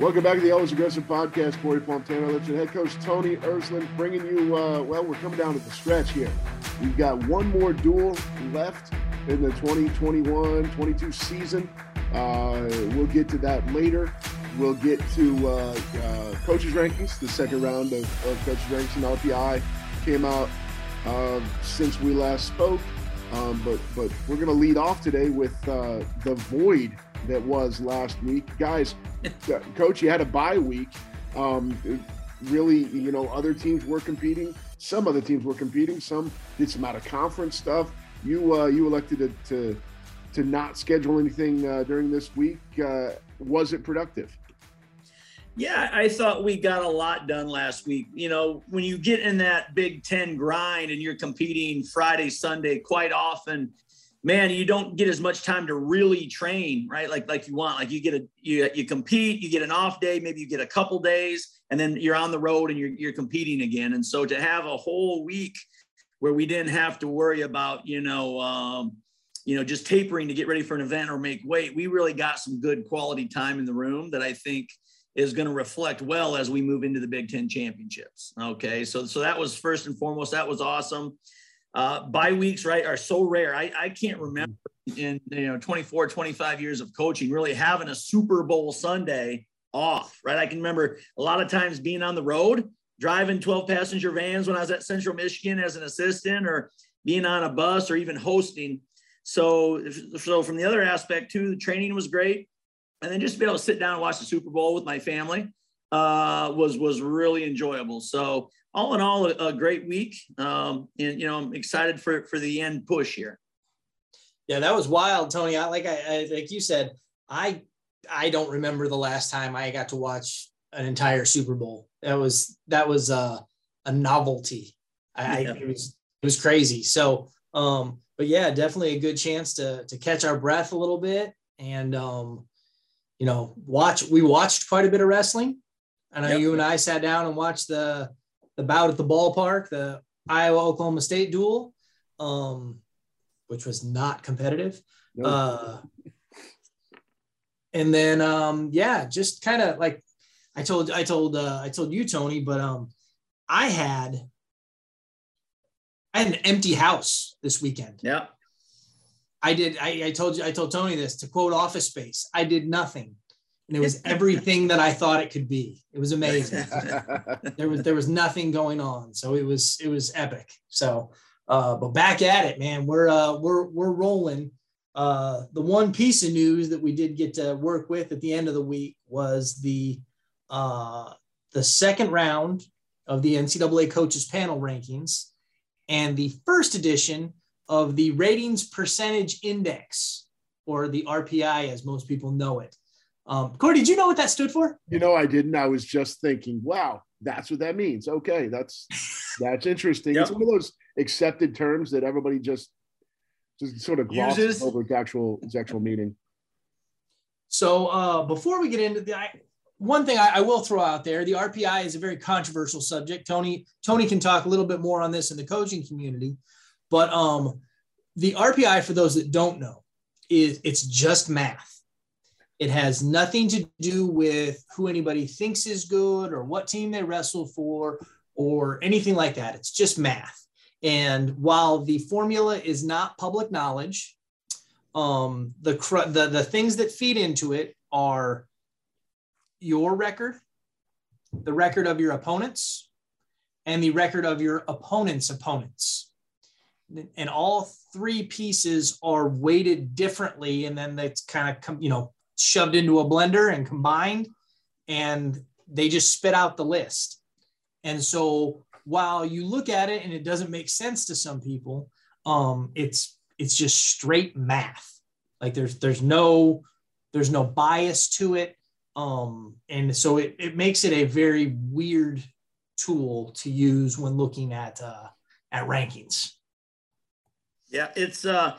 Welcome 0.00 0.24
back 0.24 0.34
to 0.34 0.40
the 0.40 0.50
Always 0.50 0.72
Aggressive 0.72 1.06
Podcast. 1.06 1.62
Corey 1.62 1.78
Fontana, 1.78 2.26
Lipton 2.26 2.56
head 2.56 2.72
coach 2.72 2.94
Tony 2.96 3.36
Ersland 3.36 3.86
bringing 3.96 4.26
you, 4.26 4.56
uh, 4.56 4.82
well, 4.82 5.04
we're 5.04 5.14
coming 5.14 5.38
down 5.38 5.52
to 5.54 5.60
the 5.60 5.70
stretch 5.70 6.10
here. 6.10 6.32
We've 6.80 6.96
got 6.96 7.24
one 7.28 7.48
more 7.56 7.72
duel 7.72 8.16
left 8.52 8.92
in 9.28 9.40
the 9.40 9.50
2021 9.50 10.68
22 10.72 11.12
season. 11.12 11.68
Uh, 12.12 12.68
we'll 12.96 13.06
get 13.06 13.28
to 13.28 13.38
that 13.38 13.64
later. 13.72 14.12
We'll 14.58 14.74
get 14.74 15.00
to 15.14 15.48
uh, 15.48 15.52
uh, 16.02 16.34
coaches' 16.44 16.74
rankings. 16.74 17.20
The 17.20 17.28
second 17.28 17.62
round 17.62 17.92
of, 17.92 18.02
of 18.26 18.44
coaches' 18.44 18.64
rankings 18.64 18.96
and 18.96 19.04
RPI 19.04 19.62
came 20.04 20.24
out 20.24 20.50
uh, 21.06 21.40
since 21.62 22.00
we 22.00 22.14
last 22.14 22.48
spoke. 22.48 22.80
Um, 23.32 23.62
but 23.64 23.78
but 23.94 24.10
we're 24.26 24.36
going 24.36 24.48
to 24.48 24.54
lead 24.54 24.76
off 24.76 25.00
today 25.00 25.30
with 25.30 25.56
uh, 25.68 26.00
the 26.24 26.34
void 26.34 26.96
that 27.28 27.42
was 27.42 27.80
last 27.80 28.22
week, 28.22 28.46
guys. 28.58 28.94
Coach, 29.74 30.02
you 30.02 30.10
had 30.10 30.20
a 30.20 30.24
bye 30.24 30.58
week. 30.58 30.88
Um, 31.36 31.76
really, 32.44 32.84
you 32.86 33.12
know, 33.12 33.28
other 33.28 33.54
teams 33.54 33.84
were 33.84 34.00
competing. 34.00 34.54
Some 34.78 35.08
other 35.08 35.20
teams 35.20 35.44
were 35.44 35.54
competing. 35.54 36.00
Some 36.00 36.30
did 36.58 36.70
some 36.70 36.84
out 36.84 36.96
of 36.96 37.04
conference 37.04 37.56
stuff. 37.56 37.90
You 38.24 38.54
uh, 38.54 38.66
you 38.66 38.86
elected 38.86 39.18
to, 39.18 39.32
to 39.48 39.80
to 40.34 40.44
not 40.44 40.76
schedule 40.76 41.18
anything 41.18 41.66
uh, 41.66 41.84
during 41.84 42.10
this 42.10 42.34
week. 42.36 42.58
Uh, 42.84 43.10
was 43.38 43.72
it 43.72 43.82
productive? 43.82 44.36
Yeah, 45.56 45.88
I 45.92 46.08
thought 46.08 46.42
we 46.42 46.56
got 46.56 46.82
a 46.82 46.88
lot 46.88 47.28
done 47.28 47.48
last 47.48 47.86
week. 47.86 48.08
You 48.12 48.28
know, 48.28 48.62
when 48.68 48.82
you 48.82 48.98
get 48.98 49.20
in 49.20 49.38
that 49.38 49.74
Big 49.74 50.02
Ten 50.02 50.36
grind 50.36 50.90
and 50.90 51.00
you're 51.00 51.14
competing 51.14 51.84
Friday, 51.84 52.28
Sunday, 52.28 52.80
quite 52.80 53.12
often, 53.12 53.72
man, 54.24 54.50
you 54.50 54.64
don't 54.64 54.96
get 54.96 55.06
as 55.06 55.20
much 55.20 55.42
time 55.42 55.66
to 55.66 55.74
really 55.74 56.26
train, 56.26 56.88
right? 56.90 57.08
Like 57.08 57.28
like 57.28 57.46
you 57.46 57.54
want. 57.54 57.78
Like 57.78 57.90
you 57.90 58.00
get 58.00 58.14
a 58.14 58.26
you 58.40 58.68
you 58.74 58.84
compete, 58.84 59.40
you 59.42 59.50
get 59.50 59.62
an 59.62 59.70
off 59.70 60.00
day, 60.00 60.18
maybe 60.18 60.40
you 60.40 60.48
get 60.48 60.60
a 60.60 60.66
couple 60.66 60.98
days, 60.98 61.60
and 61.70 61.78
then 61.78 61.96
you're 61.96 62.16
on 62.16 62.30
the 62.30 62.38
road 62.38 62.70
and 62.70 62.78
you're 62.78 62.88
you're 62.88 63.12
competing 63.12 63.62
again. 63.62 63.92
And 63.92 64.04
so 64.04 64.24
to 64.24 64.40
have 64.40 64.64
a 64.64 64.76
whole 64.76 65.24
week 65.24 65.54
where 66.18 66.32
we 66.32 66.46
didn't 66.46 66.72
have 66.72 66.98
to 67.00 67.06
worry 67.06 67.42
about, 67.42 67.86
you 67.86 68.00
know, 68.00 68.40
um, 68.40 68.96
you 69.44 69.56
know, 69.56 69.62
just 69.62 69.86
tapering 69.86 70.26
to 70.28 70.34
get 70.34 70.48
ready 70.48 70.62
for 70.62 70.74
an 70.74 70.80
event 70.80 71.10
or 71.10 71.18
make 71.18 71.42
weight, 71.44 71.76
we 71.76 71.86
really 71.86 72.14
got 72.14 72.38
some 72.38 72.60
good 72.60 72.88
quality 72.88 73.28
time 73.28 73.58
in 73.58 73.66
the 73.66 73.74
room 73.74 74.10
that 74.10 74.22
I 74.22 74.32
think 74.32 74.70
is 75.14 75.34
going 75.34 75.46
to 75.46 75.52
reflect 75.52 76.00
well 76.00 76.34
as 76.34 76.50
we 76.50 76.62
move 76.62 76.82
into 76.82 76.98
the 76.98 77.06
Big 77.06 77.28
Ten 77.28 77.46
championships. 77.46 78.32
Okay, 78.40 78.86
so 78.86 79.04
so 79.04 79.20
that 79.20 79.38
was 79.38 79.54
first 79.54 79.86
and 79.86 79.98
foremost. 79.98 80.32
That 80.32 80.48
was 80.48 80.62
awesome. 80.62 81.18
Uh, 81.74 82.04
bye 82.04 82.32
weeks, 82.32 82.64
right, 82.64 82.86
are 82.86 82.96
so 82.96 83.22
rare. 83.22 83.54
I, 83.54 83.72
I 83.76 83.88
can't 83.88 84.20
remember 84.20 84.54
in 84.96 85.20
you 85.30 85.46
know 85.46 85.58
24, 85.58 86.08
25 86.08 86.60
years 86.60 86.80
of 86.80 86.94
coaching 86.96 87.30
really 87.30 87.54
having 87.54 87.88
a 87.88 87.94
Super 87.94 88.42
Bowl 88.44 88.72
Sunday 88.72 89.46
off, 89.72 90.18
right? 90.24 90.36
I 90.36 90.46
can 90.46 90.58
remember 90.58 90.98
a 91.18 91.22
lot 91.22 91.40
of 91.40 91.48
times 91.48 91.80
being 91.80 92.02
on 92.02 92.14
the 92.14 92.22
road, 92.22 92.68
driving 93.00 93.40
12 93.40 93.66
passenger 93.66 94.12
vans 94.12 94.46
when 94.46 94.56
I 94.56 94.60
was 94.60 94.70
at 94.70 94.84
Central 94.84 95.14
Michigan 95.14 95.58
as 95.58 95.74
an 95.76 95.82
assistant, 95.82 96.46
or 96.46 96.70
being 97.04 97.26
on 97.26 97.42
a 97.42 97.48
bus, 97.48 97.90
or 97.90 97.96
even 97.96 98.14
hosting. 98.14 98.80
So, 99.24 99.88
so 99.90 100.42
from 100.42 100.56
the 100.56 100.64
other 100.64 100.82
aspect 100.82 101.32
too, 101.32 101.50
the 101.50 101.56
training 101.56 101.94
was 101.94 102.08
great 102.08 102.48
and 103.04 103.12
then 103.12 103.20
just 103.20 103.34
to 103.34 103.40
be 103.40 103.44
able 103.44 103.56
to 103.56 103.62
sit 103.62 103.78
down 103.78 103.92
and 103.92 104.00
watch 104.00 104.18
the 104.18 104.24
Super 104.24 104.50
Bowl 104.50 104.74
with 104.74 104.84
my 104.84 104.98
family 104.98 105.48
uh, 105.92 106.52
was 106.54 106.78
was 106.78 107.00
really 107.00 107.44
enjoyable. 107.44 108.00
So 108.00 108.50
all 108.74 108.94
in 108.94 109.00
all, 109.00 109.26
a, 109.26 109.48
a 109.48 109.52
great 109.52 109.86
week, 109.86 110.16
um, 110.38 110.88
and 110.98 111.20
you 111.20 111.26
know 111.26 111.38
I'm 111.38 111.54
excited 111.54 112.00
for 112.00 112.24
for 112.24 112.38
the 112.38 112.60
end 112.60 112.86
push 112.86 113.14
here. 113.14 113.38
Yeah, 114.48 114.60
that 114.60 114.74
was 114.74 114.88
wild, 114.88 115.30
Tony. 115.30 115.56
I, 115.56 115.66
like 115.66 115.86
I, 115.86 115.96
I 116.06 116.28
like 116.32 116.50
you 116.50 116.60
said, 116.60 116.92
I 117.28 117.62
I 118.10 118.30
don't 118.30 118.50
remember 118.50 118.88
the 118.88 118.96
last 118.96 119.30
time 119.30 119.56
I 119.56 119.70
got 119.70 119.90
to 119.90 119.96
watch 119.96 120.50
an 120.72 120.86
entire 120.86 121.24
Super 121.24 121.54
Bowl. 121.54 121.88
That 122.02 122.14
was 122.14 122.58
that 122.68 122.88
was 122.88 123.10
uh, 123.10 123.38
a 123.86 123.92
novelty. 123.92 124.74
I, 125.14 125.40
yeah. 125.40 125.52
I 125.52 125.56
it 125.56 125.68
was 125.68 125.96
it 126.22 126.26
was 126.26 126.40
crazy. 126.40 126.82
So 126.82 127.28
um, 127.54 128.00
but 128.18 128.26
yeah, 128.26 128.50
definitely 128.50 128.96
a 128.96 129.00
good 129.00 129.16
chance 129.16 129.54
to 129.54 129.84
to 129.86 129.98
catch 129.98 130.24
our 130.24 130.38
breath 130.38 130.72
a 130.72 130.78
little 130.78 130.98
bit 130.98 131.32
and 131.58 131.94
um 131.94 132.46
you 133.18 133.26
know, 133.26 133.54
watch. 133.64 134.02
We 134.04 134.22
watched 134.22 134.68
quite 134.68 134.84
a 134.84 134.90
bit 134.90 135.00
of 135.00 135.08
wrestling. 135.08 135.58
I 136.12 136.20
know 136.20 136.28
yep. 136.28 136.40
you 136.40 136.52
and 136.52 136.62
I 136.62 136.76
sat 136.76 137.02
down 137.02 137.26
and 137.26 137.36
watched 137.36 137.68
the 137.68 138.10
the 138.56 138.62
bout 138.62 138.90
at 138.90 138.96
the 138.96 139.04
ballpark, 139.04 139.68
the 139.68 140.02
Iowa 140.28 140.68
Oklahoma 140.68 141.00
State 141.00 141.32
duel, 141.32 141.74
um, 142.18 142.80
which 143.48 143.66
was 143.66 143.84
not 143.84 144.22
competitive. 144.22 144.80
Nope. 145.14 145.26
Uh, 145.26 145.78
and 147.72 147.92
then 147.92 148.20
um, 148.20 148.70
yeah, 148.72 149.06
just 149.06 149.42
kind 149.42 149.60
of 149.60 149.78
like 149.78 150.02
I 150.56 150.62
told 150.62 150.90
I 150.90 151.02
told 151.02 151.36
uh, 151.36 151.60
I 151.62 151.68
told 151.68 151.92
you 151.92 152.04
Tony, 152.04 152.40
but 152.40 152.60
um, 152.60 152.90
I 153.48 153.68
had 153.68 154.28
I 156.14 156.20
had 156.20 156.28
an 156.28 156.34
empty 156.44 156.74
house 156.74 157.36
this 157.42 157.60
weekend. 157.60 158.00
Yeah. 158.02 158.26
I 159.42 159.52
did. 159.52 159.76
I, 159.78 160.04
I 160.06 160.10
told 160.10 160.38
you. 160.38 160.44
I 160.44 160.52
told 160.52 160.72
Tony 160.72 160.96
this 160.96 161.16
to 161.16 161.28
quote 161.28 161.52
Office 161.52 161.88
Space. 161.88 162.30
I 162.32 162.44
did 162.44 162.66
nothing, 162.66 163.16
and 163.68 163.76
it 163.76 163.80
was 163.80 164.02
everything 164.04 164.68
that 164.68 164.78
I 164.78 164.92
thought 164.92 165.22
it 165.22 165.30
could 165.30 165.48
be. 165.48 165.82
It 165.92 165.98
was 165.98 166.12
amazing. 166.12 166.66
there 167.56 167.68
was 167.68 167.82
there 167.82 167.94
was 167.94 168.08
nothing 168.08 168.50
going 168.50 168.80
on, 168.80 169.14
so 169.14 169.34
it 169.34 169.44
was 169.44 169.78
it 169.82 169.88
was 169.88 170.12
epic. 170.14 170.50
So, 170.68 171.12
uh, 171.48 171.76
but 171.76 171.88
back 171.88 172.20
at 172.20 172.44
it, 172.44 172.58
man. 172.58 172.86
We're 172.86 173.08
uh, 173.08 173.38
we're 173.38 173.64
we're 173.64 173.92
rolling. 173.92 174.50
Uh, 174.94 175.42
the 175.52 175.62
one 175.62 175.92
piece 175.92 176.22
of 176.22 176.32
news 176.32 176.68
that 176.68 176.80
we 176.80 176.94
did 176.94 177.16
get 177.16 177.34
to 177.34 177.54
work 177.56 177.88
with 177.88 178.12
at 178.12 178.20
the 178.20 178.32
end 178.32 178.48
of 178.48 178.54
the 178.54 178.62
week 178.62 178.96
was 179.08 179.56
the 179.56 179.98
uh, 180.50 181.12
the 181.52 181.64
second 181.64 182.10
round 182.10 182.64
of 183.06 183.22
the 183.22 183.34
NCAA 183.34 183.90
coaches 183.90 184.26
panel 184.26 184.60
rankings, 184.60 185.30
and 185.88 186.16
the 186.16 186.34
first 186.44 186.74
edition 186.74 187.32
of 187.66 187.96
the 187.96 188.10
ratings 188.10 188.68
percentage 188.68 189.38
index, 189.42 190.26
or 190.66 190.86
the 190.86 191.04
RPI, 191.04 191.70
as 191.70 191.86
most 191.86 192.06
people 192.06 192.30
know 192.30 192.60
it. 192.60 192.76
Um, 193.26 193.54
Corey, 193.56 193.76
did 193.76 193.88
you 193.88 193.96
know 193.96 194.06
what 194.06 194.18
that 194.18 194.30
stood 194.30 194.50
for? 194.50 194.78
You 194.88 194.98
know, 194.98 195.14
I 195.14 195.26
didn't. 195.26 195.54
I 195.54 195.66
was 195.66 195.84
just 195.84 196.20
thinking, 196.20 196.60
wow, 196.62 197.02
that's 197.22 197.50
what 197.50 197.60
that 197.60 197.76
means. 197.76 198.06
Okay, 198.06 198.48
that's 198.48 198.86
that's 199.40 199.66
interesting. 199.66 200.14
Yep. 200.14 200.22
It's 200.22 200.30
one 200.30 200.42
of 200.42 200.48
those 200.48 200.72
accepted 200.98 201.54
terms 201.54 201.90
that 201.92 202.04
everybody 202.04 202.38
just 202.38 202.70
just 203.60 203.80
sort 203.80 204.00
of 204.00 204.08
glosses 204.08 204.62
over 204.62 204.82
its 204.82 204.90
actual 204.90 205.38
its 205.42 205.56
actual 205.56 205.80
meaning. 205.80 206.16
So 207.48 207.86
uh, 207.86 208.22
before 208.24 208.60
we 208.60 208.68
get 208.68 208.80
into 208.80 209.00
the 209.00 209.16
I, 209.16 209.30
one 209.78 210.04
thing 210.04 210.18
I, 210.18 210.32
I, 210.34 210.40
will 210.40 210.60
throw 210.60 210.80
out 210.80 211.04
there, 211.04 211.24
the 211.24 211.32
RPI 211.32 211.84
is 211.84 211.94
a 211.94 212.00
very 212.00 212.16
controversial 212.16 212.80
subject. 212.80 213.26
Tony 213.26 213.66
Tony 213.84 214.06
can 214.06 214.20
talk 214.20 214.44
a 214.44 214.48
little 214.48 214.64
bit 214.66 214.80
more 214.80 215.00
on 215.02 215.10
this 215.10 215.30
in 215.30 215.36
the 215.36 215.44
coaching 215.44 215.86
community, 215.86 216.36
but 216.90 217.12
um, 217.12 217.60
the 218.16 218.32
RPI, 218.32 218.82
for 218.82 218.92
those 218.92 219.14
that 219.14 219.30
don't 219.30 219.60
know, 219.60 219.82
is 220.28 220.60
it's 220.64 220.82
just 220.82 221.30
math. 221.30 221.73
It 222.58 222.70
has 222.70 223.02
nothing 223.02 223.48
to 223.48 223.68
do 223.80 224.06
with 224.06 224.64
who 224.76 224.88
anybody 224.88 225.26
thinks 225.26 225.66
is 225.66 225.84
good 225.84 226.32
or 226.32 226.44
what 226.44 226.68
team 226.68 226.90
they 226.90 227.02
wrestle 227.02 227.46
for 227.46 227.98
or 228.36 228.78
anything 228.82 229.14
like 229.14 229.34
that. 229.34 229.54
It's 229.54 229.72
just 229.72 229.98
math. 229.98 230.46
And 230.82 231.38
while 231.38 231.84
the 231.84 231.98
formula 231.98 232.58
is 232.58 232.84
not 232.84 233.18
public 233.18 233.50
knowledge, 233.50 234.16
um, 234.94 235.54
the, 235.62 235.72
the 236.08 236.28
the 236.28 236.44
things 236.44 236.76
that 236.76 236.92
feed 236.92 237.16
into 237.16 237.52
it 237.52 237.74
are 237.90 238.46
your 239.60 239.96
record, 239.96 240.36
the 241.32 241.52
record 241.52 241.88
of 241.88 241.98
your 241.98 242.12
opponents, 242.12 242.88
and 243.66 243.82
the 243.82 243.90
record 243.90 244.24
of 244.24 244.40
your 244.40 244.62
opponent's 244.68 245.30
opponents 245.30 246.12
and 247.16 247.28
all 247.28 247.72
three 247.92 248.24
pieces 248.24 248.98
are 249.02 249.28
weighted 249.28 249.94
differently 249.94 250.66
and 250.66 250.76
then 250.76 250.98
it's 250.98 251.22
kind 251.22 251.48
of 251.48 251.60
come, 251.62 251.80
you 251.80 251.88
know 251.88 252.12
shoved 252.36 252.74
into 252.74 253.00
a 253.00 253.04
blender 253.04 253.52
and 253.52 253.66
combined 253.66 254.28
and 254.88 255.38
they 255.68 255.88
just 255.88 256.12
spit 256.12 256.34
out 256.34 256.56
the 256.56 256.64
list. 256.64 257.20
And 257.84 258.02
so 258.02 258.64
while 258.84 259.24
you 259.24 259.46
look 259.46 259.68
at 259.68 259.88
it 259.88 260.04
and 260.04 260.12
it 260.12 260.24
doesn't 260.24 260.50
make 260.50 260.68
sense 260.68 261.06
to 261.06 261.14
some 261.14 261.40
people 261.40 261.88
um 262.26 262.70
it's 262.74 263.18
it's 263.38 263.54
just 263.56 263.86
straight 263.86 264.36
math. 264.36 265.00
Like 265.40 265.54
there's 265.54 265.78
there's 265.78 266.02
no 266.02 266.62
there's 267.12 267.30
no 267.30 267.44
bias 267.44 268.08
to 268.16 268.34
it. 268.34 268.56
Um 268.96 269.56
and 269.68 269.96
so 269.96 270.18
it, 270.18 270.36
it 270.38 270.56
makes 270.56 270.84
it 270.84 270.92
a 270.92 271.04
very 271.04 271.56
weird 271.58 272.22
tool 272.76 273.32
to 273.32 273.50
use 273.50 273.98
when 273.98 274.16
looking 274.16 274.52
at 274.52 274.80
uh 274.82 275.08
at 275.52 275.66
rankings. 275.68 276.32
Yeah, 277.74 277.90
it's 277.96 278.24
uh, 278.24 278.56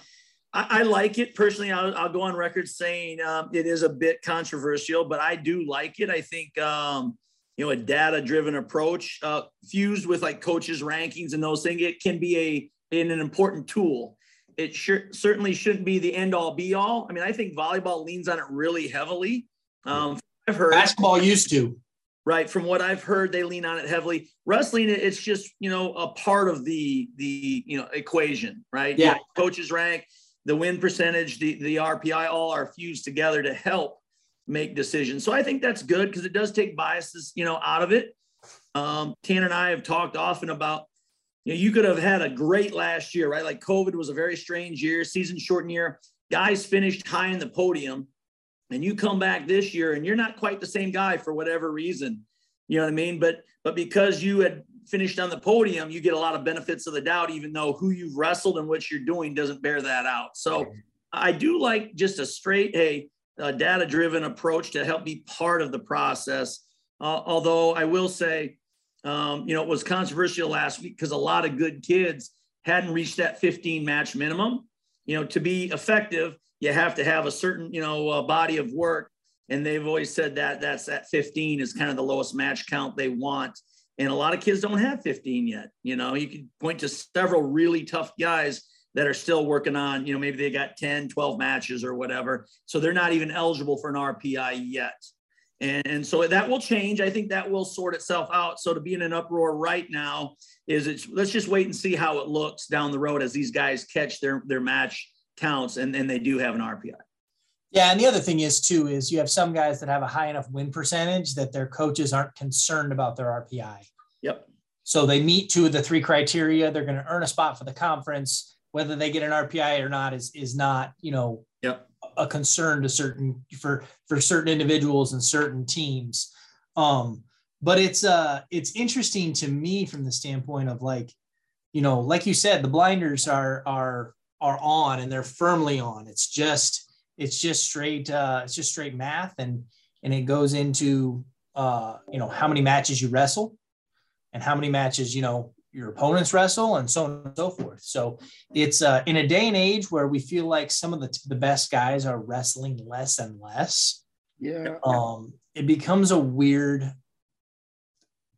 I, 0.55 0.79
I 0.79 0.83
like 0.83 1.19
it 1.19 1.35
personally. 1.35 1.71
I'll, 1.71 1.95
I'll, 1.95 2.11
go 2.11 2.21
on 2.21 2.35
record 2.35 2.67
saying 2.67 3.19
um, 3.21 3.49
it 3.51 3.67
is 3.67 3.83
a 3.83 3.89
bit 3.89 4.21
controversial, 4.21 5.03
but 5.03 5.19
I 5.19 5.35
do 5.35 5.67
like 5.67 5.99
it. 5.99 6.09
I 6.09 6.21
think 6.21 6.57
um, 6.57 7.17
you 7.57 7.65
know 7.65 7.71
a 7.71 7.75
data-driven 7.75 8.55
approach 8.55 9.19
uh, 9.21 9.43
fused 9.67 10.05
with 10.07 10.21
like 10.21 10.39
coaches' 10.39 10.81
rankings 10.81 11.33
and 11.33 11.43
those 11.43 11.61
things. 11.61 11.81
It 11.81 12.01
can 12.01 12.19
be 12.19 12.37
a 12.39 12.97
in 12.97 13.11
an 13.11 13.19
important 13.19 13.67
tool. 13.67 14.17
It 14.57 14.73
sure, 14.73 15.11
certainly 15.11 15.53
shouldn't 15.53 15.83
be 15.83 15.99
the 15.99 16.15
end-all, 16.15 16.53
be-all. 16.53 17.07
I 17.09 17.13
mean, 17.13 17.25
I 17.25 17.33
think 17.33 17.55
volleyball 17.57 18.05
leans 18.05 18.29
on 18.29 18.39
it 18.39 18.45
really 18.49 18.87
heavily. 18.87 19.47
Um, 19.83 20.17
I've 20.47 20.55
heard 20.55 20.71
basketball 20.71 21.21
used 21.21 21.49
to. 21.49 21.77
Right. 22.25 22.49
From 22.49 22.63
what 22.63 22.81
I've 22.81 23.03
heard, 23.03 23.31
they 23.31 23.43
lean 23.43 23.65
on 23.65 23.77
it 23.77 23.87
heavily. 23.87 24.29
Wrestling, 24.45 24.89
it's 24.89 25.21
just, 25.21 25.51
you 25.59 25.69
know, 25.69 25.93
a 25.93 26.07
part 26.13 26.49
of 26.49 26.63
the 26.65 27.09
the 27.17 27.63
you 27.67 27.77
know 27.77 27.87
equation, 27.93 28.65
right? 28.71 28.97
Yeah. 28.97 29.17
coaches 29.35 29.71
rank, 29.71 30.07
the 30.45 30.55
win 30.55 30.77
percentage, 30.77 31.39
the, 31.39 31.55
the 31.55 31.75
RPI 31.77 32.29
all 32.29 32.51
are 32.51 32.67
fused 32.67 33.03
together 33.03 33.41
to 33.41 33.53
help 33.53 33.99
make 34.47 34.75
decisions. 34.75 35.23
So 35.23 35.31
I 35.31 35.41
think 35.41 35.61
that's 35.61 35.81
good 35.81 36.09
because 36.09 36.25
it 36.25 36.33
does 36.33 36.51
take 36.51 36.75
biases, 36.75 37.31
you 37.35 37.45
know, 37.45 37.59
out 37.63 37.81
of 37.81 37.91
it. 37.91 38.15
Um, 38.75 39.15
Tan 39.23 39.43
and 39.43 39.53
I 39.53 39.71
have 39.71 39.83
talked 39.83 40.15
often 40.15 40.51
about, 40.51 40.83
you 41.45 41.53
know, 41.53 41.59
you 41.59 41.71
could 41.71 41.85
have 41.85 41.97
had 41.97 42.21
a 42.21 42.29
great 42.29 42.73
last 42.73 43.15
year, 43.15 43.29
right? 43.29 43.43
Like 43.43 43.59
COVID 43.59 43.95
was 43.95 44.09
a 44.09 44.13
very 44.13 44.35
strange 44.35 44.83
year, 44.83 45.03
season 45.03 45.39
shortened 45.39 45.71
year. 45.71 45.99
Guys 46.31 46.65
finished 46.65 47.07
high 47.07 47.27
in 47.27 47.39
the 47.39 47.49
podium 47.49 48.07
and 48.71 48.83
you 48.83 48.95
come 48.95 49.19
back 49.19 49.47
this 49.47 49.73
year 49.73 49.93
and 49.93 50.05
you're 50.05 50.15
not 50.15 50.37
quite 50.37 50.59
the 50.59 50.67
same 50.67 50.91
guy 50.91 51.17
for 51.17 51.33
whatever 51.33 51.71
reason 51.71 52.21
you 52.67 52.77
know 52.77 52.83
what 52.83 52.91
i 52.91 52.95
mean 52.95 53.19
but 53.19 53.43
but 53.63 53.75
because 53.75 54.23
you 54.23 54.39
had 54.39 54.63
finished 54.89 55.19
on 55.19 55.29
the 55.29 55.37
podium 55.37 55.89
you 55.89 56.01
get 56.01 56.13
a 56.13 56.19
lot 56.19 56.35
of 56.35 56.43
benefits 56.43 56.87
of 56.87 56.93
the 56.93 57.01
doubt 57.01 57.29
even 57.29 57.51
though 57.51 57.73
who 57.73 57.89
you've 57.89 58.15
wrestled 58.15 58.57
and 58.57 58.67
what 58.67 58.89
you're 58.89 59.05
doing 59.05 59.33
doesn't 59.33 59.61
bear 59.61 59.81
that 59.81 60.05
out 60.05 60.35
so 60.35 60.65
i 61.13 61.31
do 61.31 61.59
like 61.59 61.95
just 61.95 62.19
a 62.19 62.25
straight 62.25 62.75
a, 62.75 63.07
a 63.39 63.51
data 63.51 63.85
driven 63.85 64.23
approach 64.23 64.71
to 64.71 64.85
help 64.85 65.05
be 65.05 65.23
part 65.27 65.61
of 65.61 65.71
the 65.71 65.79
process 65.79 66.65
uh, 67.01 67.21
although 67.25 67.73
i 67.73 67.83
will 67.83 68.09
say 68.09 68.57
um, 69.03 69.47
you 69.47 69.53
know 69.53 69.61
it 69.61 69.67
was 69.67 69.83
controversial 69.83 70.49
last 70.49 70.81
week 70.81 70.97
because 70.97 71.11
a 71.11 71.17
lot 71.17 71.45
of 71.45 71.57
good 71.57 71.83
kids 71.83 72.31
hadn't 72.63 72.91
reached 72.91 73.17
that 73.17 73.39
15 73.39 73.85
match 73.85 74.15
minimum 74.15 74.67
you 75.05 75.15
know 75.15 75.25
to 75.25 75.39
be 75.39 75.65
effective 75.65 76.35
you 76.59 76.71
have 76.71 76.95
to 76.95 77.03
have 77.03 77.25
a 77.25 77.31
certain, 77.31 77.73
you 77.73 77.81
know, 77.81 78.09
uh, 78.09 78.21
body 78.21 78.57
of 78.57 78.71
work. 78.71 79.11
And 79.49 79.65
they've 79.65 79.85
always 79.85 80.13
said 80.13 80.35
that 80.35 80.61
that's 80.61 80.89
at 80.89 81.07
15 81.09 81.59
is 81.59 81.73
kind 81.73 81.89
of 81.89 81.95
the 81.95 82.03
lowest 82.03 82.33
match 82.33 82.65
count 82.67 82.97
they 82.97 83.09
want. 83.09 83.59
And 83.97 84.09
a 84.09 84.15
lot 84.15 84.33
of 84.33 84.41
kids 84.41 84.61
don't 84.61 84.77
have 84.77 85.01
15 85.01 85.47
yet. 85.47 85.69
You 85.83 85.95
know, 85.95 86.15
you 86.15 86.27
can 86.27 86.49
point 86.59 86.79
to 86.79 86.89
several 86.89 87.41
really 87.41 87.83
tough 87.83 88.11
guys 88.19 88.61
that 88.93 89.07
are 89.07 89.13
still 89.13 89.45
working 89.45 89.75
on, 89.75 90.05
you 90.05 90.13
know, 90.13 90.19
maybe 90.19 90.37
they 90.37 90.49
got 90.49 90.77
10, 90.77 91.09
12 91.09 91.37
matches 91.37 91.83
or 91.83 91.95
whatever. 91.95 92.47
So 92.65 92.79
they're 92.79 92.93
not 92.93 93.13
even 93.13 93.31
eligible 93.31 93.77
for 93.77 93.89
an 93.89 93.95
RPI 93.95 94.63
yet. 94.65 95.03
And, 95.61 95.85
and 95.85 96.07
so 96.07 96.25
that 96.27 96.49
will 96.49 96.59
change. 96.59 96.99
I 96.99 97.09
think 97.09 97.29
that 97.29 97.49
will 97.49 97.65
sort 97.65 97.95
itself 97.95 98.29
out. 98.33 98.59
So 98.59 98.73
to 98.73 98.79
be 98.79 98.93
in 98.93 99.01
an 99.01 99.13
uproar 99.13 99.55
right 99.55 99.85
now 99.89 100.35
is 100.67 100.87
it's 100.87 101.07
let's 101.09 101.31
just 101.31 101.47
wait 101.47 101.65
and 101.65 101.75
see 101.75 101.95
how 101.95 102.19
it 102.19 102.27
looks 102.27 102.67
down 102.67 102.91
the 102.91 102.99
road 102.99 103.21
as 103.21 103.31
these 103.31 103.51
guys 103.51 103.85
catch 103.85 104.19
their 104.19 104.43
their 104.47 104.59
match 104.59 105.09
counts 105.37 105.77
and, 105.77 105.95
and 105.95 106.09
they 106.09 106.19
do 106.19 106.37
have 106.39 106.55
an 106.55 106.61
RPI. 106.61 106.93
Yeah, 107.75 107.91
and 107.91 107.99
the 107.99 108.05
other 108.05 108.21
thing 108.21 108.39
is 108.39 108.61
too 108.61 108.87
is 108.87 109.11
you 109.11 109.17
have 109.17 109.29
some 109.29 109.51
guys 109.51 109.81
that 109.81 109.89
have 109.89 110.01
a 110.01 110.07
high 110.07 110.27
enough 110.27 110.49
win 110.49 110.71
percentage 110.71 111.35
that 111.35 111.51
their 111.51 111.67
coaches 111.67 112.13
aren't 112.13 112.33
concerned 112.35 112.93
about 112.93 113.17
their 113.17 113.25
RPI. 113.25 113.79
Yep. 114.21 114.47
So 114.83 115.05
they 115.05 115.21
meet 115.21 115.49
two 115.49 115.65
of 115.65 115.73
the 115.73 115.81
three 115.81 115.99
criteria. 115.99 116.71
They're 116.71 116.85
going 116.85 116.95
to 116.95 117.05
earn 117.09 117.23
a 117.23 117.27
spot 117.27 117.57
for 117.57 117.65
the 117.65 117.73
conference. 117.73 118.55
Whether 118.71 118.95
they 118.95 119.11
get 119.11 119.23
an 119.23 119.31
RPI 119.31 119.81
or 119.81 119.89
not 119.89 120.13
is 120.13 120.31
is 120.33 120.55
not 120.55 120.93
you 121.01 121.11
know 121.11 121.45
yep. 121.61 121.89
a 122.15 122.25
concern 122.25 122.81
to 122.83 122.89
certain 122.89 123.43
for 123.59 123.83
for 124.07 124.21
certain 124.21 124.51
individuals 124.51 125.11
and 125.11 125.21
certain 125.21 125.65
teams. 125.65 126.33
Um, 126.77 127.23
but 127.61 127.77
it's 127.77 128.05
uh 128.05 128.41
it's 128.51 128.73
interesting 128.77 129.33
to 129.33 129.49
me 129.49 129.85
from 129.85 130.05
the 130.05 130.13
standpoint 130.13 130.69
of 130.69 130.81
like 130.81 131.11
you 131.73 131.81
know 131.81 131.99
like 131.99 132.25
you 132.25 132.33
said 132.33 132.63
the 132.63 132.69
blinders 132.69 133.27
are 133.27 133.63
are 133.65 134.13
are 134.39 134.59
on 134.61 135.01
and 135.01 135.11
they're 135.11 135.23
firmly 135.23 135.81
on. 135.81 136.07
It's 136.07 136.29
just 136.29 136.84
it's 137.17 137.39
just 137.39 137.63
straight 137.63 138.09
uh, 138.09 138.41
it's 138.43 138.55
just 138.55 138.71
straight 138.71 138.95
math 138.95 139.33
and 139.37 139.63
and 140.03 140.13
it 140.13 140.21
goes 140.21 140.53
into 140.53 141.23
uh, 141.55 141.97
you 142.11 142.19
know 142.19 142.27
how 142.27 142.47
many 142.47 142.61
matches 142.61 143.01
you 143.01 143.09
wrestle 143.09 143.57
and 144.33 144.43
how 144.43 144.55
many 144.55 144.69
matches 144.69 145.15
you 145.15 145.21
know 145.21 145.53
your 145.75 145.89
opponents 145.89 146.33
wrestle 146.33 146.77
and 146.77 146.89
so 146.89 147.03
on 147.03 147.21
and 147.25 147.35
so 147.35 147.49
forth. 147.49 147.81
So 147.81 148.17
it's 148.53 148.81
uh, 148.81 149.03
in 149.05 149.17
a 149.17 149.27
day 149.27 149.45
and 149.47 149.57
age 149.57 149.91
where 149.91 150.07
we 150.07 150.19
feel 150.19 150.45
like 150.45 150.71
some 150.71 150.93
of 150.93 151.01
the, 151.01 151.19
the 151.27 151.35
best 151.35 151.69
guys 151.69 152.05
are 152.05 152.17
wrestling 152.17 152.79
less 152.87 153.19
and 153.19 153.41
less. 153.41 154.05
Yeah. 154.39 154.75
Um, 154.85 155.33
it 155.53 155.67
becomes 155.67 156.11
a 156.11 156.17
weird 156.17 156.89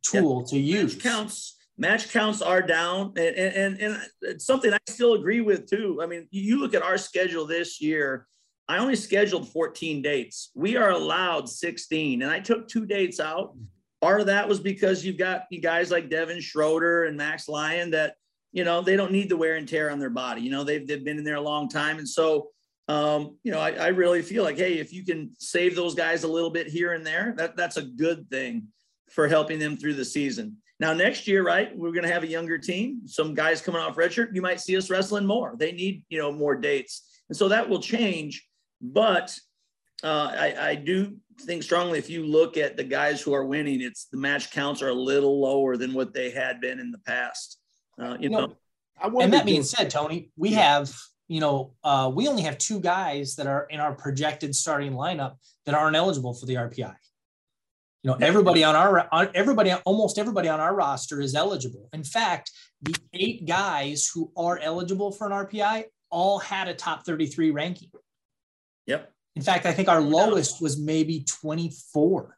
tool 0.02 0.44
to 0.46 0.58
use. 0.58 0.94
match 0.94 1.02
counts 1.02 1.56
match 1.76 2.12
counts 2.12 2.42
are 2.42 2.62
down 2.62 3.12
and, 3.16 3.36
and, 3.36 3.80
and 3.80 4.02
it's 4.22 4.44
something 4.44 4.72
i 4.72 4.78
still 4.88 5.14
agree 5.14 5.40
with 5.40 5.68
too 5.68 6.00
i 6.02 6.06
mean 6.06 6.26
you 6.30 6.58
look 6.58 6.74
at 6.74 6.82
our 6.82 6.96
schedule 6.96 7.46
this 7.46 7.80
year 7.80 8.26
i 8.68 8.78
only 8.78 8.96
scheduled 8.96 9.48
14 9.48 10.02
dates 10.02 10.50
we 10.54 10.76
are 10.76 10.90
allowed 10.90 11.48
16 11.48 12.22
and 12.22 12.30
i 12.30 12.40
took 12.40 12.68
two 12.68 12.86
dates 12.86 13.20
out 13.20 13.54
part 14.00 14.20
of 14.20 14.26
that 14.26 14.48
was 14.48 14.60
because 14.60 15.04
you've 15.04 15.18
got 15.18 15.44
you 15.50 15.60
guys 15.60 15.90
like 15.90 16.10
devin 16.10 16.40
schroeder 16.40 17.04
and 17.04 17.16
max 17.16 17.48
lyon 17.48 17.90
that 17.90 18.14
you 18.52 18.64
know 18.64 18.80
they 18.80 18.96
don't 18.96 19.12
need 19.12 19.28
the 19.28 19.36
wear 19.36 19.56
and 19.56 19.68
tear 19.68 19.90
on 19.90 19.98
their 19.98 20.10
body 20.10 20.40
you 20.40 20.50
know 20.50 20.64
they've, 20.64 20.86
they've 20.86 21.04
been 21.04 21.18
in 21.18 21.24
there 21.24 21.36
a 21.36 21.40
long 21.40 21.68
time 21.68 21.98
and 21.98 22.08
so 22.08 22.48
um, 22.88 23.36
you 23.44 23.52
know 23.52 23.60
I, 23.60 23.72
I 23.72 23.86
really 23.88 24.22
feel 24.22 24.44
like 24.44 24.56
hey 24.56 24.78
if 24.78 24.94
you 24.94 25.04
can 25.04 25.32
save 25.38 25.76
those 25.76 25.94
guys 25.94 26.24
a 26.24 26.28
little 26.28 26.48
bit 26.48 26.68
here 26.68 26.94
and 26.94 27.06
there 27.06 27.34
that 27.36 27.54
that's 27.54 27.76
a 27.76 27.82
good 27.82 28.30
thing 28.30 28.68
for 29.10 29.28
helping 29.28 29.58
them 29.58 29.76
through 29.76 29.94
the 29.94 30.04
season 30.06 30.56
now, 30.80 30.92
next 30.92 31.26
year, 31.26 31.42
right, 31.42 31.76
we're 31.76 31.90
going 31.90 32.06
to 32.06 32.12
have 32.12 32.22
a 32.22 32.28
younger 32.28 32.56
team. 32.56 33.00
Some 33.06 33.34
guys 33.34 33.60
coming 33.60 33.80
off 33.80 33.96
redshirt, 33.96 34.32
you 34.32 34.40
might 34.40 34.60
see 34.60 34.76
us 34.76 34.90
wrestling 34.90 35.26
more. 35.26 35.54
They 35.58 35.72
need, 35.72 36.04
you 36.08 36.18
know, 36.18 36.30
more 36.30 36.54
dates, 36.54 37.02
and 37.28 37.36
so 37.36 37.48
that 37.48 37.68
will 37.68 37.80
change. 37.80 38.47
But 38.80 39.36
uh, 40.02 40.32
I, 40.32 40.70
I 40.70 40.74
do 40.74 41.16
think 41.40 41.62
strongly 41.62 41.98
if 41.98 42.10
you 42.10 42.24
look 42.24 42.56
at 42.56 42.76
the 42.76 42.84
guys 42.84 43.20
who 43.20 43.34
are 43.34 43.44
winning, 43.44 43.80
it's 43.80 44.06
the 44.06 44.16
match 44.16 44.50
counts 44.50 44.82
are 44.82 44.88
a 44.88 44.94
little 44.94 45.40
lower 45.40 45.76
than 45.76 45.92
what 45.92 46.14
they 46.14 46.30
had 46.30 46.60
been 46.60 46.78
in 46.78 46.90
the 46.90 46.98
past. 46.98 47.58
Uh, 48.00 48.16
you 48.20 48.28
know, 48.28 48.54
and 49.20 49.32
that 49.32 49.46
being 49.46 49.62
said, 49.62 49.90
Tony, 49.90 50.30
we 50.36 50.50
yeah. 50.50 50.78
have 50.78 50.94
you 51.26 51.40
know 51.40 51.74
uh, 51.82 52.10
we 52.12 52.28
only 52.28 52.42
have 52.42 52.58
two 52.58 52.80
guys 52.80 53.36
that 53.36 53.46
are 53.46 53.66
in 53.70 53.80
our 53.80 53.94
projected 53.94 54.54
starting 54.54 54.92
lineup 54.92 55.34
that 55.66 55.74
aren't 55.74 55.96
eligible 55.96 56.34
for 56.34 56.46
the 56.46 56.54
RPI. 56.54 56.94
You 58.04 58.10
know, 58.10 58.16
everybody 58.20 58.62
on 58.62 58.76
our 58.76 59.08
everybody 59.34 59.72
almost 59.72 60.18
everybody 60.18 60.48
on 60.48 60.60
our 60.60 60.74
roster 60.74 61.20
is 61.20 61.34
eligible. 61.34 61.88
In 61.92 62.04
fact, 62.04 62.52
the 62.82 62.94
eight 63.12 63.46
guys 63.46 64.08
who 64.12 64.30
are 64.36 64.58
eligible 64.58 65.10
for 65.10 65.26
an 65.26 65.32
RPI 65.32 65.84
all 66.10 66.38
had 66.38 66.68
a 66.68 66.74
top 66.74 67.04
33 67.04 67.50
ranking. 67.50 67.90
Yep. 68.88 69.12
In 69.36 69.42
fact, 69.42 69.66
I 69.66 69.72
think 69.72 69.88
our 69.88 70.00
lowest 70.00 70.60
was 70.60 70.78
maybe 70.78 71.24
24. 71.24 72.36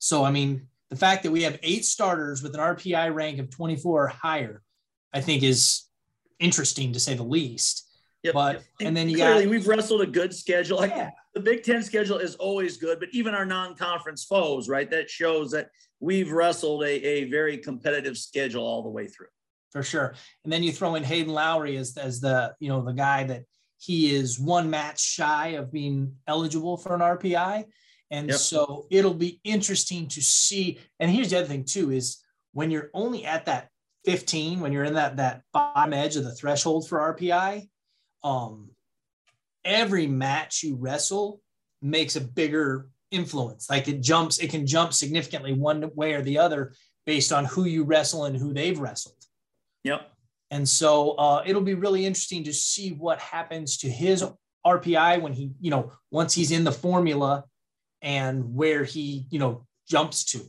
So 0.00 0.24
I 0.24 0.32
mean, 0.32 0.66
the 0.90 0.96
fact 0.96 1.22
that 1.22 1.30
we 1.30 1.44
have 1.44 1.58
eight 1.62 1.84
starters 1.84 2.42
with 2.42 2.54
an 2.54 2.60
RPI 2.60 3.14
rank 3.14 3.38
of 3.38 3.50
24 3.50 4.04
or 4.04 4.08
higher, 4.08 4.62
I 5.12 5.20
think 5.20 5.44
is 5.44 5.84
interesting 6.40 6.92
to 6.94 7.00
say 7.00 7.14
the 7.14 7.22
least. 7.22 7.88
Yep. 8.24 8.34
But 8.34 8.56
and, 8.80 8.88
and 8.88 8.96
then 8.96 9.08
you 9.08 9.16
clearly 9.16 9.44
got, 9.44 9.50
we've 9.50 9.68
wrestled 9.68 10.00
a 10.00 10.06
good 10.06 10.34
schedule. 10.34 10.78
Like 10.78 10.90
yeah 10.90 11.10
the 11.34 11.40
Big 11.40 11.64
Ten 11.64 11.82
schedule 11.82 12.18
is 12.18 12.36
always 12.36 12.76
good, 12.76 13.00
but 13.00 13.08
even 13.12 13.34
our 13.34 13.44
non-conference 13.44 14.24
foes, 14.24 14.68
right? 14.68 14.88
That 14.90 15.10
shows 15.10 15.50
that 15.50 15.68
we've 16.00 16.30
wrestled 16.30 16.84
a, 16.84 17.06
a 17.06 17.24
very 17.24 17.58
competitive 17.58 18.16
schedule 18.16 18.64
all 18.64 18.82
the 18.82 18.88
way 18.88 19.08
through. 19.08 19.26
For 19.72 19.82
sure. 19.82 20.14
And 20.44 20.52
then 20.52 20.62
you 20.62 20.70
throw 20.70 20.94
in 20.94 21.02
Hayden 21.02 21.32
Lowry 21.32 21.76
as, 21.76 21.96
as 21.96 22.20
the, 22.20 22.54
you 22.60 22.68
know, 22.68 22.84
the 22.84 22.92
guy 22.92 23.24
that 23.24 23.42
he 23.84 24.14
is 24.14 24.38
one 24.38 24.70
match 24.70 25.00
shy 25.00 25.48
of 25.48 25.70
being 25.70 26.14
eligible 26.26 26.76
for 26.76 26.94
an 26.94 27.00
RPI. 27.00 27.64
And 28.10 28.28
yep. 28.28 28.38
so 28.38 28.86
it'll 28.90 29.14
be 29.14 29.40
interesting 29.44 30.08
to 30.08 30.22
see. 30.22 30.78
And 31.00 31.10
here's 31.10 31.30
the 31.30 31.38
other 31.38 31.48
thing 31.48 31.64
too, 31.64 31.90
is 31.90 32.22
when 32.52 32.70
you're 32.70 32.90
only 32.94 33.24
at 33.24 33.46
that 33.46 33.68
15, 34.04 34.60
when 34.60 34.72
you're 34.72 34.84
in 34.84 34.94
that, 34.94 35.16
that 35.16 35.42
bottom 35.52 35.92
edge 35.92 36.16
of 36.16 36.24
the 36.24 36.34
threshold 36.34 36.88
for 36.88 37.14
RPI, 37.14 37.68
um, 38.22 38.70
every 39.64 40.06
match 40.06 40.62
you 40.62 40.76
wrestle 40.76 41.40
makes 41.82 42.16
a 42.16 42.20
bigger 42.20 42.88
influence. 43.10 43.68
Like 43.68 43.88
it 43.88 44.00
jumps, 44.00 44.38
it 44.38 44.50
can 44.50 44.66
jump 44.66 44.92
significantly 44.92 45.52
one 45.52 45.90
way 45.94 46.14
or 46.14 46.22
the 46.22 46.38
other 46.38 46.72
based 47.04 47.32
on 47.32 47.44
who 47.44 47.64
you 47.64 47.84
wrestle 47.84 48.24
and 48.24 48.36
who 48.36 48.54
they've 48.54 48.78
wrestled. 48.78 49.16
Yep. 49.84 50.10
And 50.54 50.68
so 50.68 51.16
uh, 51.16 51.42
it'll 51.44 51.62
be 51.62 51.74
really 51.74 52.06
interesting 52.06 52.44
to 52.44 52.52
see 52.52 52.90
what 52.90 53.18
happens 53.18 53.76
to 53.78 53.90
his 53.90 54.24
RPI 54.64 55.20
when 55.20 55.32
he, 55.32 55.50
you 55.60 55.68
know, 55.68 55.90
once 56.12 56.32
he's 56.32 56.52
in 56.52 56.62
the 56.62 56.70
formula 56.70 57.42
and 58.02 58.54
where 58.54 58.84
he, 58.84 59.26
you 59.30 59.40
know, 59.40 59.66
jumps 59.88 60.22
to. 60.26 60.42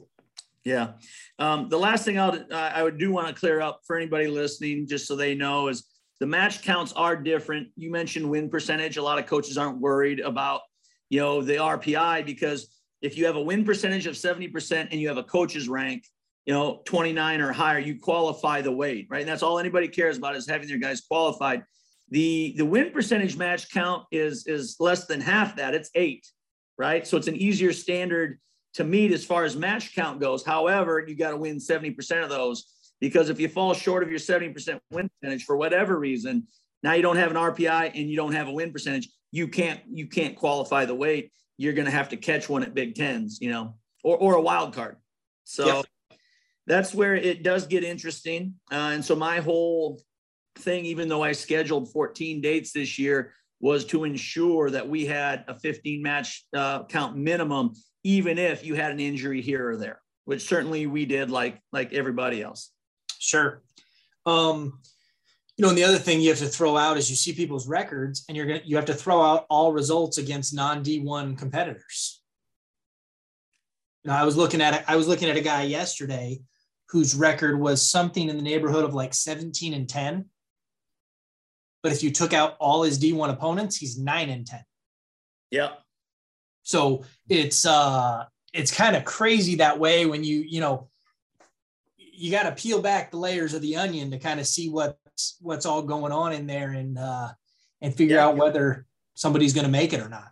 Yeah. 0.64 0.92
Um, 1.40 1.70
the 1.70 1.80
last 1.80 2.06
thing 2.06 2.20
I'll, 2.20 2.40
I 2.54 2.84
would 2.84 3.00
do 3.00 3.12
want 3.12 3.30
to 3.30 3.34
clear 3.34 3.62
up 3.62 3.82
for 3.88 3.98
anybody 3.98 4.28
listening, 4.28 4.86
just 4.86 5.08
so 5.08 5.16
they 5.16 5.34
know, 5.34 5.70
is 5.70 5.88
the 6.20 6.28
match 6.28 6.62
counts 6.62 6.94
are 6.94 7.16
different. 7.16 7.70
You 7.76 7.90
mentioned 7.90 8.30
win 8.30 8.48
percentage. 8.48 8.98
A 8.98 9.02
lot 9.02 9.18
of 9.18 9.26
coaches 9.26 9.58
aren't 9.58 9.80
worried 9.80 10.20
about, 10.20 10.62
you 11.10 11.20
know, 11.20 11.42
the 11.42 11.56
RPI 11.56 12.28
because 12.28 12.72
if 13.02 13.18
you 13.18 13.26
have 13.26 13.38
a 13.38 13.42
win 13.42 13.66
percentage 13.66 14.06
of 14.06 14.14
70% 14.14 14.88
and 14.92 15.02
you 15.02 15.08
have 15.08 15.18
a 15.18 15.24
coach's 15.24 15.68
rank, 15.68 16.04
you 16.46 16.54
know, 16.54 16.82
29 16.86 17.42
or 17.42 17.52
higher, 17.52 17.80
you 17.80 18.00
qualify 18.00 18.62
the 18.62 18.72
weight, 18.72 19.08
right? 19.10 19.22
And 19.22 19.30
that's 19.30 19.44
all 19.44 19.58
anybody 19.60 19.88
cares 19.88 20.18
about 20.18 20.36
is 20.36 20.48
having 20.48 20.68
their 20.68 20.78
guys 20.78 21.02
qualified. 21.02 21.64
The 22.10 22.54
the 22.58 22.66
win 22.66 22.92
percentage 22.92 23.36
match 23.36 23.72
count 23.72 24.06
is 24.12 24.46
is 24.46 24.76
less 24.80 25.08
than 25.08 25.22
half 25.22 25.56
that. 25.56 25.74
It's 25.74 25.90
eight. 25.96 26.26
right? 26.78 27.06
So 27.08 27.18
it's 27.18 27.28
an 27.28 27.36
easier 27.36 27.74
standard 27.74 28.40
to 28.76 28.84
meet 28.84 29.12
as 29.12 29.24
far 29.26 29.46
as 29.46 29.56
match 29.56 29.96
count 29.96 30.20
goes. 30.20 30.44
However, 30.44 31.04
you 31.08 31.16
got 31.16 31.32
to 31.32 31.38
win 31.38 31.58
70% 31.58 32.24
of 32.24 32.30
those 32.30 32.66
because 33.00 33.30
if 33.30 33.40
you 33.40 33.48
fall 33.48 33.74
short 33.74 34.04
of 34.04 34.10
your 34.10 34.20
70% 34.20 34.80
win 34.92 35.10
percentage 35.22 35.46
for 35.46 35.56
whatever 35.58 35.98
reason, 35.98 36.48
now 36.84 36.94
you 36.94 37.02
don't 37.02 37.16
have 37.16 37.32
an 37.32 37.38
RPI 37.38 37.92
and 37.96 38.10
you 38.10 38.16
don't 38.16 38.34
have 38.34 38.48
a 38.48 38.52
win 38.52 38.72
percentage, 38.72 39.10
you 39.32 39.48
can't 39.48 39.80
you 39.92 40.08
can't 40.08 40.36
qualify 40.36 40.86
the 40.86 40.96
weight. 40.96 41.32
You're 41.58 41.74
going 41.74 41.86
to 41.86 41.92
have 41.92 42.10
to 42.10 42.18
catch 42.18 42.50
one 42.50 42.64
at 42.64 42.74
Big 42.74 42.96
Tens, 42.96 43.40
you 43.42 43.50
know, 43.50 43.76
or 44.04 44.18
or 44.18 44.36
a 44.36 44.42
wild 44.42 44.74
card. 44.74 44.98
So 45.46 45.66
yep. 45.66 45.86
That's 46.68 46.94
where 46.94 47.16
it 47.16 47.44
does 47.44 47.68
get 47.68 47.84
interesting. 47.84 48.56
Uh, 48.72 48.92
and 48.94 49.06
so 49.06 49.16
my 49.16 49.40
whole 49.40 50.02
thing, 50.58 50.86
even 50.86 51.08
though 51.08 51.24
I 51.24 51.34
scheduled 51.34 51.92
14 51.92 52.42
dates 52.42 52.72
this 52.72 52.98
year, 52.98 53.34
was 53.60 53.86
to 53.86 54.04
ensure 54.04 54.70
that 54.70 54.88
we 54.88 55.06
had 55.06 55.46
a 55.48 55.56
15 55.56 56.02
match 56.02 56.46
uh, 56.56 56.84
count 56.86 57.18
minimum, 57.18 57.74
even 58.04 58.38
if 58.38 58.66
you 58.66 58.76
had 58.76 58.92
an 58.92 59.00
injury 59.00 59.42
here 59.42 59.70
or 59.70 59.78
there, 59.78 60.02
which 60.26 60.48
certainly 60.48 60.88
we 60.88 61.06
did, 61.06 61.32
like 61.32 61.60
like 61.72 61.94
everybody 61.94 62.42
else. 62.42 62.72
Sure. 63.20 63.62
Um, 64.26 64.80
you 65.58 65.64
know, 65.64 65.70
and 65.70 65.78
the 65.78 65.84
other 65.84 65.98
thing 65.98 66.20
you 66.20 66.30
have 66.30 66.40
to 66.40 66.48
throw 66.48 66.76
out 66.76 66.98
is 66.98 67.10
you 67.10 67.16
see 67.16 67.32
people's 67.32 67.68
records, 67.68 68.26
and 68.28 68.36
you're 68.36 68.46
gonna 68.46 68.62
you 68.66 68.76
have 68.76 68.86
to 68.86 68.94
throw 68.94 69.22
out 69.22 69.46
all 69.50 69.72
results 69.72 70.18
against 70.18 70.54
non 70.54 70.84
D1 70.84 71.38
competitors. 71.38 72.22
Now, 74.04 74.22
I 74.22 74.26
was 74.26 74.36
looking 74.36 74.62
at 74.62 74.84
I 74.88 74.96
was 74.96 75.08
looking 75.08 75.30
at 75.30 75.38
a 75.38 75.42
guy 75.42 75.64
yesterday 75.64 76.42
whose 76.90 77.16
record 77.16 77.60
was 77.60 77.88
something 77.88 78.30
in 78.30 78.38
the 78.38 78.44
neighborhood 78.44 78.86
of 78.86 78.94
like 78.94 79.14
17 79.14 79.74
and 79.74 79.90
10 79.90 80.26
but 81.86 81.92
if 81.92 82.02
you 82.02 82.10
took 82.10 82.34
out 82.34 82.56
all 82.60 82.82
his 82.82 82.98
D1 82.98 83.30
opponents, 83.30 83.78
he's 83.78 83.96
nine 83.96 84.32
and 84.32 84.44
10. 84.44 84.60
Yeah. 85.52 85.74
So 86.64 87.06
it's 87.30 87.64
uh 87.64 88.26
it's 88.56 88.76
kind 88.76 88.96
of 88.96 89.06
crazy 89.06 89.58
that 89.58 89.78
way 89.78 90.08
when 90.08 90.24
you, 90.24 90.40
you 90.40 90.62
know, 90.62 90.90
you 91.96 92.32
got 92.32 92.50
to 92.50 92.60
peel 92.60 92.82
back 92.82 93.12
the 93.12 93.18
layers 93.18 93.54
of 93.54 93.62
the 93.62 93.76
onion 93.76 94.10
to 94.10 94.18
kind 94.18 94.40
of 94.40 94.48
see 94.48 94.68
what's 94.68 95.38
what's 95.42 95.68
all 95.68 95.84
going 95.84 96.12
on 96.12 96.34
in 96.34 96.48
there 96.48 96.72
and 96.72 96.98
uh 96.98 97.30
and 97.84 97.94
figure 97.94 98.16
yeah. 98.16 98.26
out 98.26 98.36
whether 98.36 98.88
somebody's 99.14 99.54
going 99.54 99.68
to 99.68 99.72
make 99.72 99.94
it 99.94 100.02
or 100.02 100.10
not. 100.10 100.32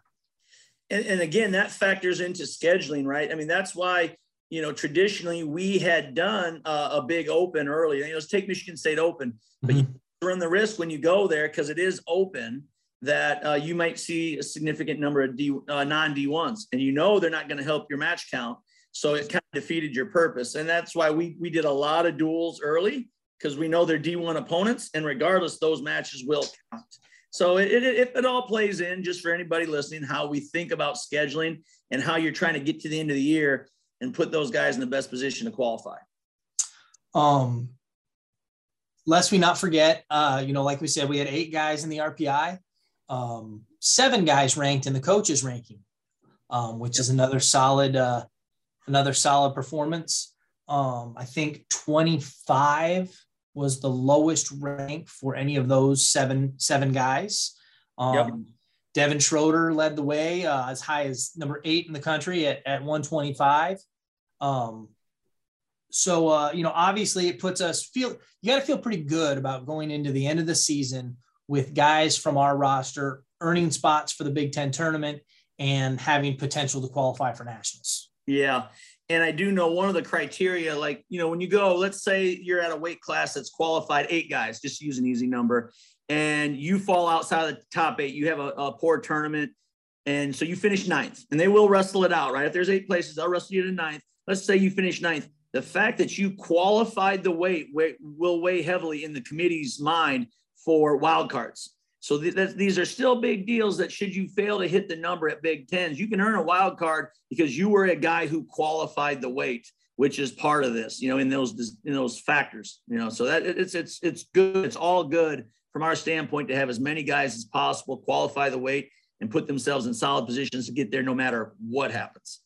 And, 0.90 1.06
and 1.06 1.22
again, 1.22 1.52
that 1.52 1.70
factors 1.70 2.20
into 2.20 2.46
scheduling, 2.46 3.06
right? 3.06 3.32
I 3.32 3.36
mean, 3.36 3.48
that's 3.48 3.76
why 3.76 4.18
you 4.54 4.62
know 4.62 4.72
traditionally 4.72 5.44
we 5.44 5.80
had 5.80 6.14
done 6.14 6.62
uh, 6.66 7.00
a 7.00 7.02
big 7.02 7.28
open 7.28 7.68
early. 7.68 7.98
You 7.98 8.08
know, 8.08 8.14
let's 8.14 8.28
take 8.28 8.48
Michigan 8.48 8.78
State 8.78 9.00
Open, 9.00 9.34
but 9.62 9.76
mm-hmm 9.76 9.92
run 10.24 10.40
the 10.40 10.50
risk 10.50 10.80
when 10.80 10.90
you 10.90 10.98
go 10.98 11.28
there 11.28 11.48
because 11.48 11.70
it 11.70 11.78
is 11.78 12.02
open 12.08 12.64
that 13.02 13.46
uh, 13.46 13.54
you 13.54 13.76
might 13.76 14.00
see 14.00 14.38
a 14.38 14.44
significant 14.44 15.00
number 15.00 15.22
of 15.22 15.36
D, 15.36 15.54
uh, 15.68 15.84
non 15.84 16.16
D1s, 16.16 16.68
and 16.72 16.82
you 16.82 16.92
know 16.92 17.20
they're 17.20 17.30
not 17.30 17.50
going 17.50 17.58
to 17.58 17.64
help 17.64 17.88
your 17.90 18.00
match 18.00 18.32
count. 18.32 18.58
So 18.92 19.16
it 19.16 19.30
kind 19.30 19.44
of 19.54 19.62
defeated 19.62 19.96
your 19.96 20.08
purpose, 20.08 20.56
and 20.56 20.68
that's 20.68 20.96
why 20.96 21.12
we 21.12 21.36
we 21.40 21.50
did 21.50 21.66
a 21.66 21.72
lot 21.72 22.06
of 22.06 22.18
duels 22.18 22.62
early 22.64 23.10
because 23.38 23.58
we 23.58 23.68
know 23.68 23.84
they're 23.84 24.00
D1 24.00 24.38
opponents, 24.38 24.90
and 24.94 25.06
regardless, 25.06 25.60
those 25.60 25.82
matches 25.82 26.24
will 26.26 26.46
count. 26.72 26.86
So 27.32 27.58
it, 27.58 27.72
it, 27.72 27.84
it, 27.84 28.12
it 28.16 28.26
all 28.26 28.44
plays 28.44 28.80
in 28.80 29.04
just 29.04 29.22
for 29.22 29.34
anybody 29.34 29.66
listening 29.66 30.04
how 30.04 30.28
we 30.28 30.40
think 30.40 30.72
about 30.72 30.96
scheduling 30.96 31.64
and 31.90 32.02
how 32.02 32.16
you're 32.16 32.32
trying 32.32 32.54
to 32.54 32.60
get 32.60 32.80
to 32.82 32.90
the 32.90 33.00
end 33.00 33.10
of 33.10 33.16
the 33.16 33.22
year 33.22 33.68
and 34.04 34.14
put 34.14 34.32
those 34.32 34.52
guys 34.52 34.76
in 34.76 34.82
the 34.82 34.88
best 34.88 35.10
position 35.10 35.46
to 35.46 35.52
qualify. 35.52 35.98
Um, 37.16 37.70
lest 39.08 39.32
we 39.32 39.38
not 39.38 39.58
forget, 39.58 40.04
uh, 40.10 40.44
you 40.46 40.54
know, 40.54 40.64
like 40.64 40.82
we 40.82 40.88
said, 40.88 41.08
we 41.08 41.18
had 41.18 41.28
eight 41.28 41.52
guys 41.52 41.84
in 41.84 41.90
the 41.90 42.00
RPI, 42.00 42.60
um, 43.10 43.62
seven 43.80 44.26
guys 44.26 44.58
ranked 44.58 44.86
in 44.86 44.94
the 44.94 45.00
coaches 45.00 45.44
ranking, 45.44 45.80
um, 46.50 46.80
which 46.80 47.00
is 47.00 47.10
another 47.10 47.40
solid, 47.40 47.96
uh, 47.96 48.26
another 48.88 49.14
solid 49.14 49.54
performance. 49.54 50.36
Um, 50.68 51.16
I 51.18 51.24
think 51.24 51.68
25 51.70 53.10
was 53.54 53.80
the 53.80 53.90
lowest 53.90 54.52
rank 54.60 55.08
for 55.08 55.36
any 55.36 55.56
of 55.56 55.68
those 55.70 56.06
seven, 56.06 56.54
seven 56.58 56.92
guys. 56.92 57.56
Um, 57.98 58.16
yep. 58.16 58.32
Devin 58.94 59.20
Schroeder 59.20 59.74
led 59.74 59.96
the 59.96 60.04
way 60.04 60.46
uh, 60.46 60.70
as 60.70 60.82
high 60.82 61.06
as 61.06 61.32
number 61.36 61.62
eight 61.64 61.88
in 61.88 61.94
the 61.94 62.00
country 62.00 62.48
at, 62.48 62.62
at 62.66 62.82
125. 62.82 63.80
Um, 64.44 64.90
so 65.90 66.28
uh, 66.28 66.52
you 66.54 66.64
know, 66.64 66.72
obviously, 66.74 67.30
it 67.30 67.40
puts 67.40 67.62
us 67.62 67.86
feel 67.86 68.18
you 68.42 68.52
got 68.52 68.60
to 68.60 68.66
feel 68.66 68.78
pretty 68.78 69.04
good 69.04 69.38
about 69.38 69.66
going 69.66 69.90
into 69.90 70.12
the 70.12 70.28
end 70.28 70.40
of 70.40 70.46
the 70.46 70.56
season 70.56 71.18
with 71.48 71.74
guys 71.74 72.18
from 72.18 72.38
our 72.38 72.58
roster 72.58 73.24
earning 73.40 73.72
spots 73.72 74.12
for 74.12 74.24
the 74.24 74.32
Big 74.32 74.52
Ten 74.52 74.72
tournament 74.72 75.22
and 75.60 76.00
having 76.00 76.36
potential 76.38 76.82
to 76.82 76.88
qualify 76.88 77.32
for 77.32 77.46
nationals. 77.46 78.10
Yeah. 78.26 78.64
And 79.10 79.22
I 79.22 79.32
do 79.32 79.52
know 79.52 79.72
one 79.72 79.90
of 79.90 79.94
the 79.94 80.02
criteria, 80.02 80.76
like, 80.76 81.06
you 81.10 81.20
know, 81.20 81.28
when 81.28 81.42
you 81.42 81.48
go, 81.48 81.76
let's 81.76 82.04
say 82.04 82.40
you're 82.42 82.62
at 82.62 82.72
a 82.72 82.76
weight 82.76 83.02
class 83.02 83.34
that's 83.34 83.50
qualified 83.50 84.08
eight 84.10 84.30
guys, 84.30 84.62
just 84.62 84.82
use 84.82 84.98
an 84.98 85.06
easy 85.06 85.28
number, 85.28 85.72
and 86.10 86.58
you 86.58 86.80
fall 86.80 87.08
outside 87.08 87.50
of 87.50 87.56
the 87.56 87.62
top 87.72 88.00
eight, 88.00 88.14
you 88.14 88.30
have 88.30 88.40
a, 88.40 88.50
a 88.58 88.72
poor 88.72 89.00
tournament. 89.00 89.52
And 90.06 90.36
so 90.36 90.46
you 90.46 90.56
finish 90.56 90.88
ninth, 90.88 91.24
and 91.32 91.40
they 91.40 91.48
will 91.48 91.70
wrestle 91.70 92.04
it 92.06 92.12
out, 92.12 92.34
right? 92.34 92.46
If 92.46 92.54
there's 92.54 92.70
eight 92.70 92.88
places, 92.88 93.16
they'll 93.16 93.30
wrestle 93.30 93.56
you 93.56 93.64
to 93.64 93.72
ninth. 93.72 94.04
Let's 94.28 94.46
say 94.46 94.58
you 94.58 94.70
finish 94.70 95.02
ninth 95.02 95.30
the 95.54 95.62
fact 95.62 96.00
that 96.00 96.18
you 96.18 96.32
qualified 96.32 97.24
the 97.24 97.32
weight 97.32 97.70
will 97.74 98.42
weigh 98.42 98.64
heavily 98.64 99.04
in 99.04 99.14
the 99.14 99.22
committee's 99.22 99.80
mind 99.80 100.28
for 100.66 101.00
wildcards. 101.00 101.70
So 102.00 102.20
th- 102.20 102.56
these 102.56 102.78
are 102.80 102.86
still 102.86 103.22
big 103.22 103.46
deals 103.46 103.78
that 103.78 103.92
should 103.92 104.14
you 104.14 104.28
fail 104.28 104.60
to 104.60 104.68
hit 104.68 104.90
the 104.90 104.96
number 104.96 105.30
at 105.30 105.42
Big 105.42 105.70
Tens, 105.70 106.00
you 106.00 106.08
can 106.08 106.20
earn 106.20 106.36
a 106.36 106.42
wild 106.42 106.78
card 106.78 107.10
because 107.30 107.58
you 107.58 107.70
were 107.70 107.86
a 107.86 107.96
guy 107.96 108.28
who 108.28 108.44
qualified 108.44 109.22
the 109.22 109.30
weight, 109.30 109.72
which 109.96 110.20
is 110.20 110.32
part 110.32 110.66
of 110.66 110.74
this, 110.74 111.02
you 111.02 111.08
know, 111.08 111.20
in 111.20 111.30
those 111.30 111.78
in 111.86 111.94
those 111.94 112.20
factors, 112.20 112.82
you 112.88 112.98
know. 112.98 113.10
So 113.10 113.26
that 113.26 113.44
it's 113.46 113.74
it's 113.74 114.00
it's 114.02 114.26
good. 114.34 114.66
It's 114.66 114.76
all 114.76 115.06
good 115.06 115.46
from 115.72 115.84
our 115.84 115.96
standpoint 115.96 116.50
to 116.50 116.56
have 116.56 116.70
as 116.70 116.80
many 116.80 117.04
guys 117.04 117.36
as 117.36 117.46
possible 117.46 117.98
qualify 117.98 118.50
the 118.50 118.58
weight 118.58 118.90
and 119.22 119.32
put 119.32 119.48
themselves 119.48 119.86
in 119.86 119.94
solid 119.94 120.26
positions 120.26 120.66
to 120.66 120.74
get 120.74 120.92
there 120.92 121.04
no 121.04 121.16
matter 121.16 121.54
what 121.62 121.92
happens. 121.92 122.42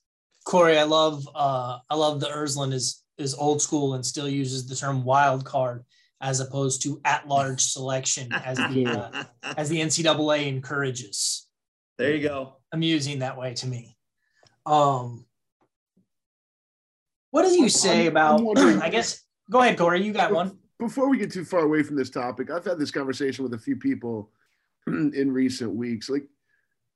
Corey, 0.48 0.78
I 0.78 0.84
love 0.84 1.28
uh, 1.36 1.80
I 1.90 1.96
love 1.96 2.22
the 2.22 2.28
Ersland 2.28 2.72
is 2.72 3.04
is 3.18 3.34
old 3.34 3.62
school 3.62 3.96
and 3.96 4.06
still 4.06 4.30
uses 4.30 4.66
the 4.66 4.78
term 4.78 5.04
wild 5.04 5.44
card 5.44 5.84
as 6.22 6.40
opposed 6.40 6.82
to 6.84 7.02
at 7.04 7.28
large 7.28 7.62
selection 7.62 8.32
as 8.32 8.56
the 8.56 8.86
uh, 8.88 9.24
as 9.58 9.68
the 9.68 9.82
NCAA 9.82 10.48
encourages. 10.48 11.48
There 11.98 12.16
you 12.16 12.26
go. 12.26 12.60
Amusing 12.72 13.20
that 13.20 13.38
way 13.38 13.56
to 13.56 13.68
me. 13.68 13.98
Um, 14.66 15.26
what 17.32 17.44
do 17.44 17.52
you 17.52 17.68
say 17.68 18.04
I'm, 18.04 18.08
about? 18.08 18.58
I'm 18.58 18.82
I 18.82 18.90
guess 18.90 19.22
go 19.52 19.60
ahead, 19.60 19.78
Corey. 19.78 20.02
You 20.02 20.14
got 20.14 20.32
one. 20.32 20.58
Before 20.80 21.10
we 21.10 21.18
get 21.18 21.30
too 21.30 21.44
far 21.44 21.66
away 21.66 21.84
from 21.84 21.98
this 21.98 22.10
topic, 22.10 22.52
I've 22.52 22.64
had 22.64 22.80
this 22.80 22.92
conversation 22.92 23.44
with 23.44 23.54
a 23.54 23.60
few 23.60 23.76
people 23.76 24.32
in 24.88 25.30
recent 25.30 25.76
weeks. 25.76 26.10
Like 26.10 26.26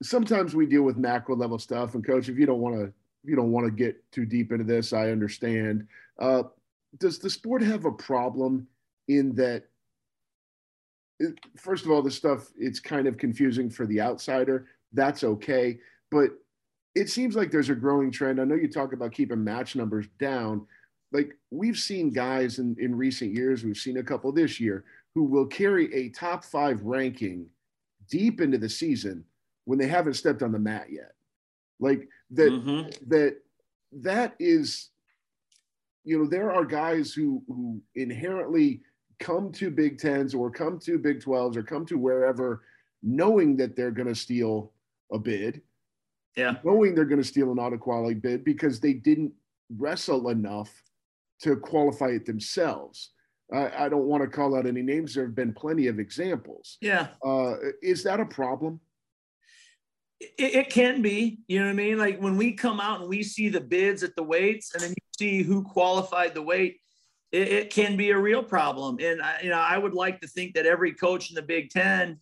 sometimes 0.01 0.55
we 0.55 0.67
deal 0.67 0.83
with 0.83 0.95
macro 0.95 1.35
level 1.35 1.59
stuff, 1.59 1.95
and 1.95 2.05
coach, 2.05 2.29
if 2.29 2.37
you 2.37 2.45
don't 2.45 2.61
want 2.61 2.75
to 2.75 2.93
you 3.23 3.35
don't 3.35 3.51
want 3.51 3.65
to 3.65 3.71
get 3.71 4.11
too 4.11 4.25
deep 4.25 4.51
into 4.51 4.63
this. 4.63 4.93
I 4.93 5.11
understand. 5.11 5.87
Uh, 6.19 6.43
does 6.99 7.19
the 7.19 7.29
sport 7.29 7.61
have 7.61 7.85
a 7.85 7.91
problem 7.91 8.67
in 9.07 9.33
that? 9.35 9.63
It, 11.19 11.35
first 11.55 11.85
of 11.85 11.91
all, 11.91 12.01
the 12.01 12.11
stuff 12.11 12.51
it's 12.57 12.79
kind 12.79 13.07
of 13.07 13.17
confusing 13.17 13.69
for 13.69 13.85
the 13.85 14.01
outsider. 14.01 14.67
That's 14.93 15.23
okay, 15.23 15.79
but 16.09 16.31
it 16.95 17.09
seems 17.09 17.35
like 17.35 17.51
there's 17.51 17.69
a 17.69 17.75
growing 17.75 18.11
trend. 18.11 18.41
I 18.41 18.43
know 18.43 18.55
you 18.55 18.67
talk 18.67 18.93
about 18.93 19.13
keeping 19.13 19.43
match 19.43 19.75
numbers 19.75 20.07
down. 20.19 20.65
Like 21.11 21.37
we've 21.49 21.77
seen 21.77 22.09
guys 22.09 22.59
in, 22.59 22.75
in 22.79 22.95
recent 22.95 23.33
years, 23.33 23.63
we've 23.63 23.77
seen 23.77 23.97
a 23.97 24.03
couple 24.03 24.31
this 24.31 24.59
year 24.59 24.83
who 25.13 25.23
will 25.23 25.45
carry 25.45 25.93
a 25.93 26.09
top 26.09 26.43
five 26.43 26.81
ranking 26.83 27.47
deep 28.09 28.41
into 28.41 28.57
the 28.57 28.69
season 28.69 29.23
when 29.65 29.77
they 29.77 29.87
haven't 29.87 30.13
stepped 30.15 30.41
on 30.41 30.51
the 30.51 30.59
mat 30.59 30.87
yet. 30.89 31.13
Like 31.79 32.07
that 32.31 32.51
mm-hmm. 32.51 32.89
that 33.07 33.37
that 33.91 34.35
is 34.39 34.89
you 36.03 36.17
know 36.17 36.27
there 36.27 36.51
are 36.51 36.65
guys 36.65 37.13
who 37.13 37.43
who 37.47 37.81
inherently 37.95 38.81
come 39.19 39.51
to 39.51 39.69
Big 39.69 39.99
Tens 39.99 40.33
or 40.33 40.49
come 40.49 40.79
to 40.79 40.97
Big 40.97 41.21
12s 41.21 41.55
or 41.55 41.63
come 41.63 41.85
to 41.85 41.97
wherever 41.97 42.63
knowing 43.03 43.55
that 43.57 43.75
they're 43.75 43.91
going 43.91 44.07
to 44.07 44.15
steal 44.15 44.71
a 45.11 45.19
bid. 45.19 45.61
Yeah. 46.35 46.55
Knowing 46.63 46.95
they're 46.95 47.05
going 47.05 47.21
to 47.21 47.27
steal 47.27 47.51
an 47.51 47.59
auto 47.59 47.77
quality 47.77 48.15
bid 48.15 48.43
because 48.43 48.79
they 48.79 48.93
didn't 48.93 49.31
wrestle 49.77 50.29
enough 50.29 50.83
to 51.41 51.55
qualify 51.55 52.07
it 52.07 52.25
themselves. 52.25 53.11
I, 53.53 53.85
I 53.85 53.89
don't 53.89 54.05
want 54.05 54.23
to 54.23 54.29
call 54.29 54.55
out 54.55 54.65
any 54.65 54.81
names. 54.81 55.13
There 55.13 55.25
have 55.25 55.35
been 55.35 55.53
plenty 55.53 55.87
of 55.87 55.99
examples. 55.99 56.77
Yeah. 56.81 57.07
Uh, 57.25 57.55
is 57.81 58.03
that 58.03 58.19
a 58.19 58.25
problem? 58.25 58.79
It, 60.37 60.55
it, 60.55 60.69
can 60.69 61.01
be, 61.01 61.39
you 61.47 61.59
know 61.59 61.65
what 61.65 61.71
I 61.71 61.75
mean? 61.75 61.97
Like 61.97 62.19
when 62.19 62.37
we 62.37 62.53
come 62.53 62.79
out 62.79 62.99
and 62.99 63.09
we 63.09 63.23
see 63.23 63.49
the 63.49 63.59
bids 63.59 64.03
at 64.03 64.15
the 64.15 64.21
weights 64.21 64.73
and 64.75 64.83
then 64.83 64.91
you 64.91 64.95
see 65.17 65.41
who 65.41 65.63
qualified 65.63 66.35
the 66.35 66.43
weight, 66.43 66.77
it, 67.31 67.47
it 67.47 67.69
can 67.71 67.97
be 67.97 68.11
a 68.11 68.17
real 68.17 68.43
problem. 68.43 68.99
And 69.01 69.21
I, 69.21 69.39
you 69.41 69.49
know, 69.49 69.59
I 69.59 69.77
would 69.77 69.93
like 69.93 70.21
to 70.21 70.27
think 70.27 70.53
that 70.53 70.65
every 70.65 70.93
coach 70.93 71.29
in 71.29 71.35
the 71.35 71.41
Big 71.41 71.69
Ten 71.71 72.19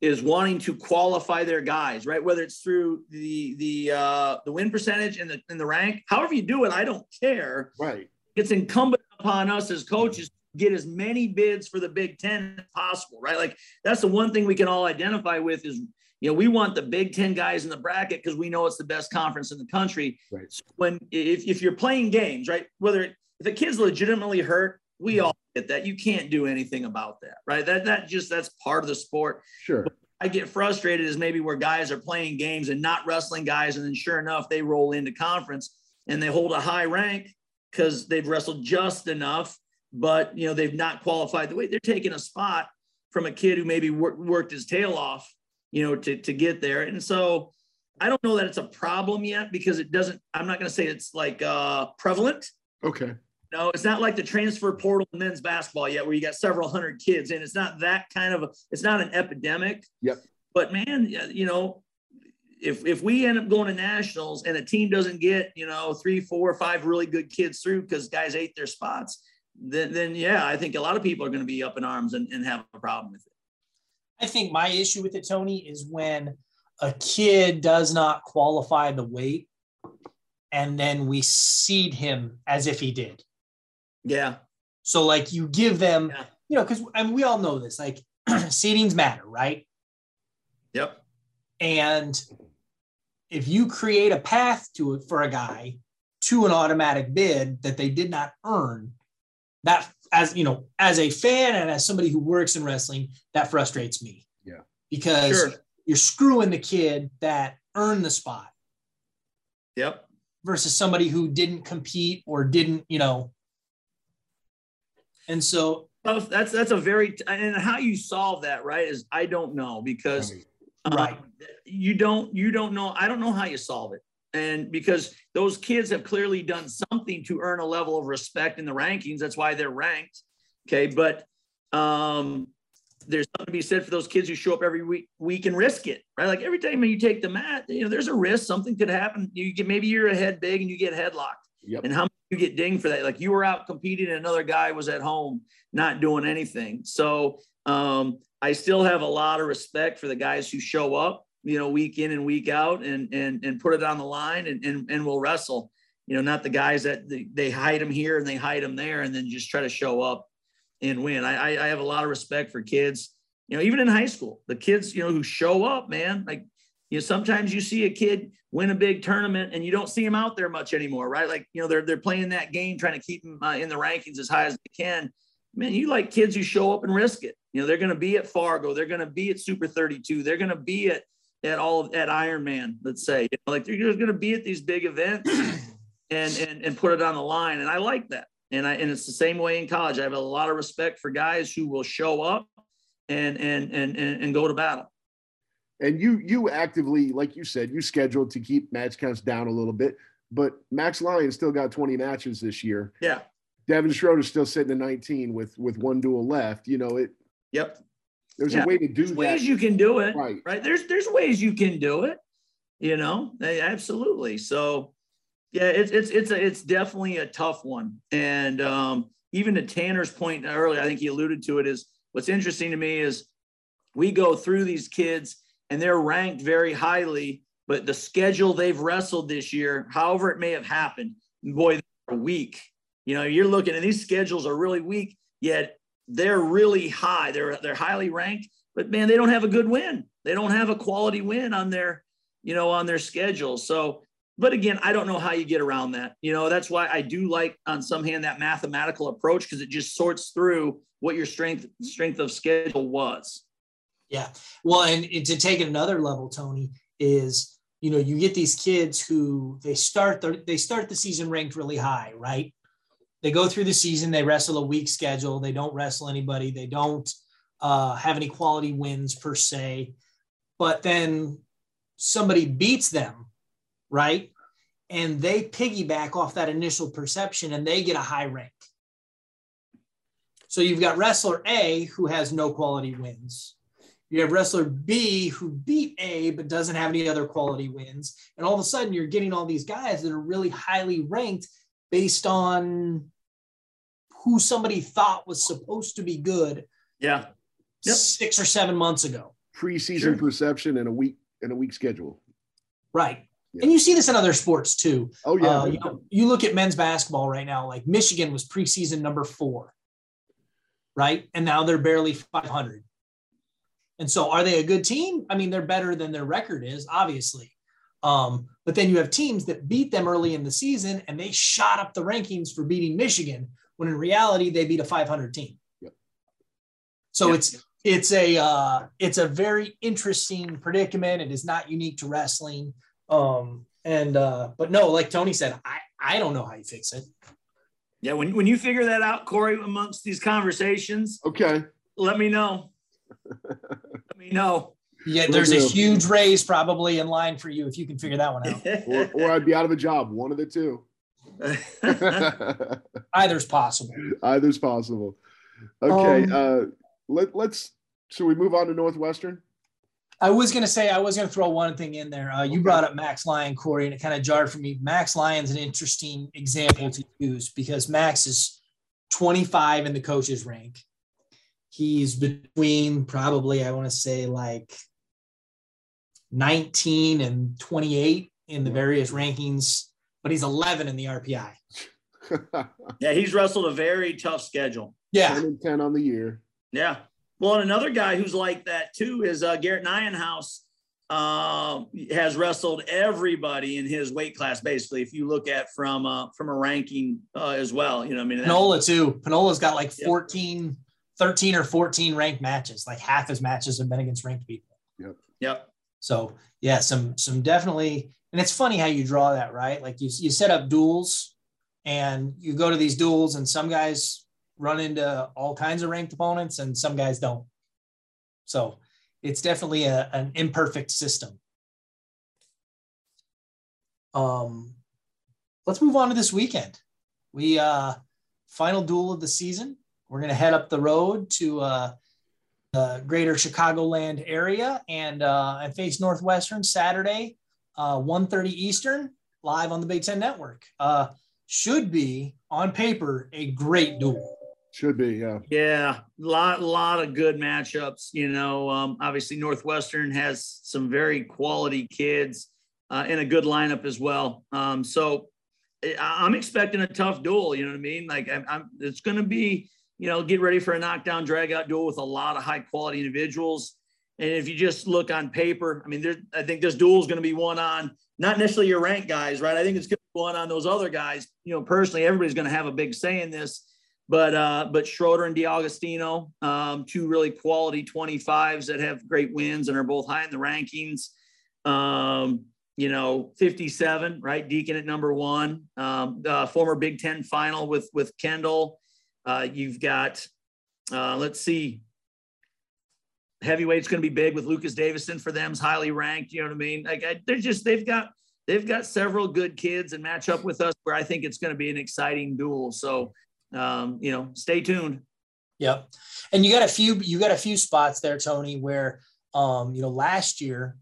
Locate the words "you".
6.34-6.42, 16.20-16.30, 25.86-25.96, 40.36-40.46, 45.70-45.82, 56.14-56.20, 61.32-61.46, 65.56-65.66, 85.32-85.48, 86.48-86.56, 93.48-93.66, 100.36-100.44, 112.88-112.98, 117.78-117.96, 121.64-121.94, 122.34-122.50, 123.44-123.58, 136.84-136.98, 137.68-137.82, 139.34-139.52, 140.70-140.78, 142.30-142.38, 143.20-143.30, 151.48-151.58, 156.06-156.16, 163.46-163.56, 164.94-165.02, 166.90-166.98, 167.52-167.60, 169.64-169.70, 171.52-171.60, 175.74-175.88, 177.52-177.60, 183.22-183.38, 196.00-196.18, 196.18-196.50, 197.36-197.44, 197.70-197.80, 206.66-206.78, 209.46-209.56, 211.42-211.52, 212.80-212.96, 233.06-233.14, 242.44-242.54, 245.32-245.44, 246.22-246.32, 257.80-257.90, 257.98-258.16, 284.10-284.22, 303.72-303.78, 305.66-305.78, 306.10-306.26, 318.90-318.98, 336.54-336.64, 338.46-338.56, 347.48-347.66, 347.78-347.86, 362.42-362.54, 395.14-395.26, 398.04-398.14, 408.86-409.04, 410.00-410.08, 410.18-410.30, 412.38-412.54, 448.12-448.28, 457.54-457.64, 459.98-460.08, 464.48-464.54, 471.44-471.54, 482.76-482.88, 496.32-496.42, 504.00-504.10, 506.44-506.52, 506.96-507.18, 509.72-509.82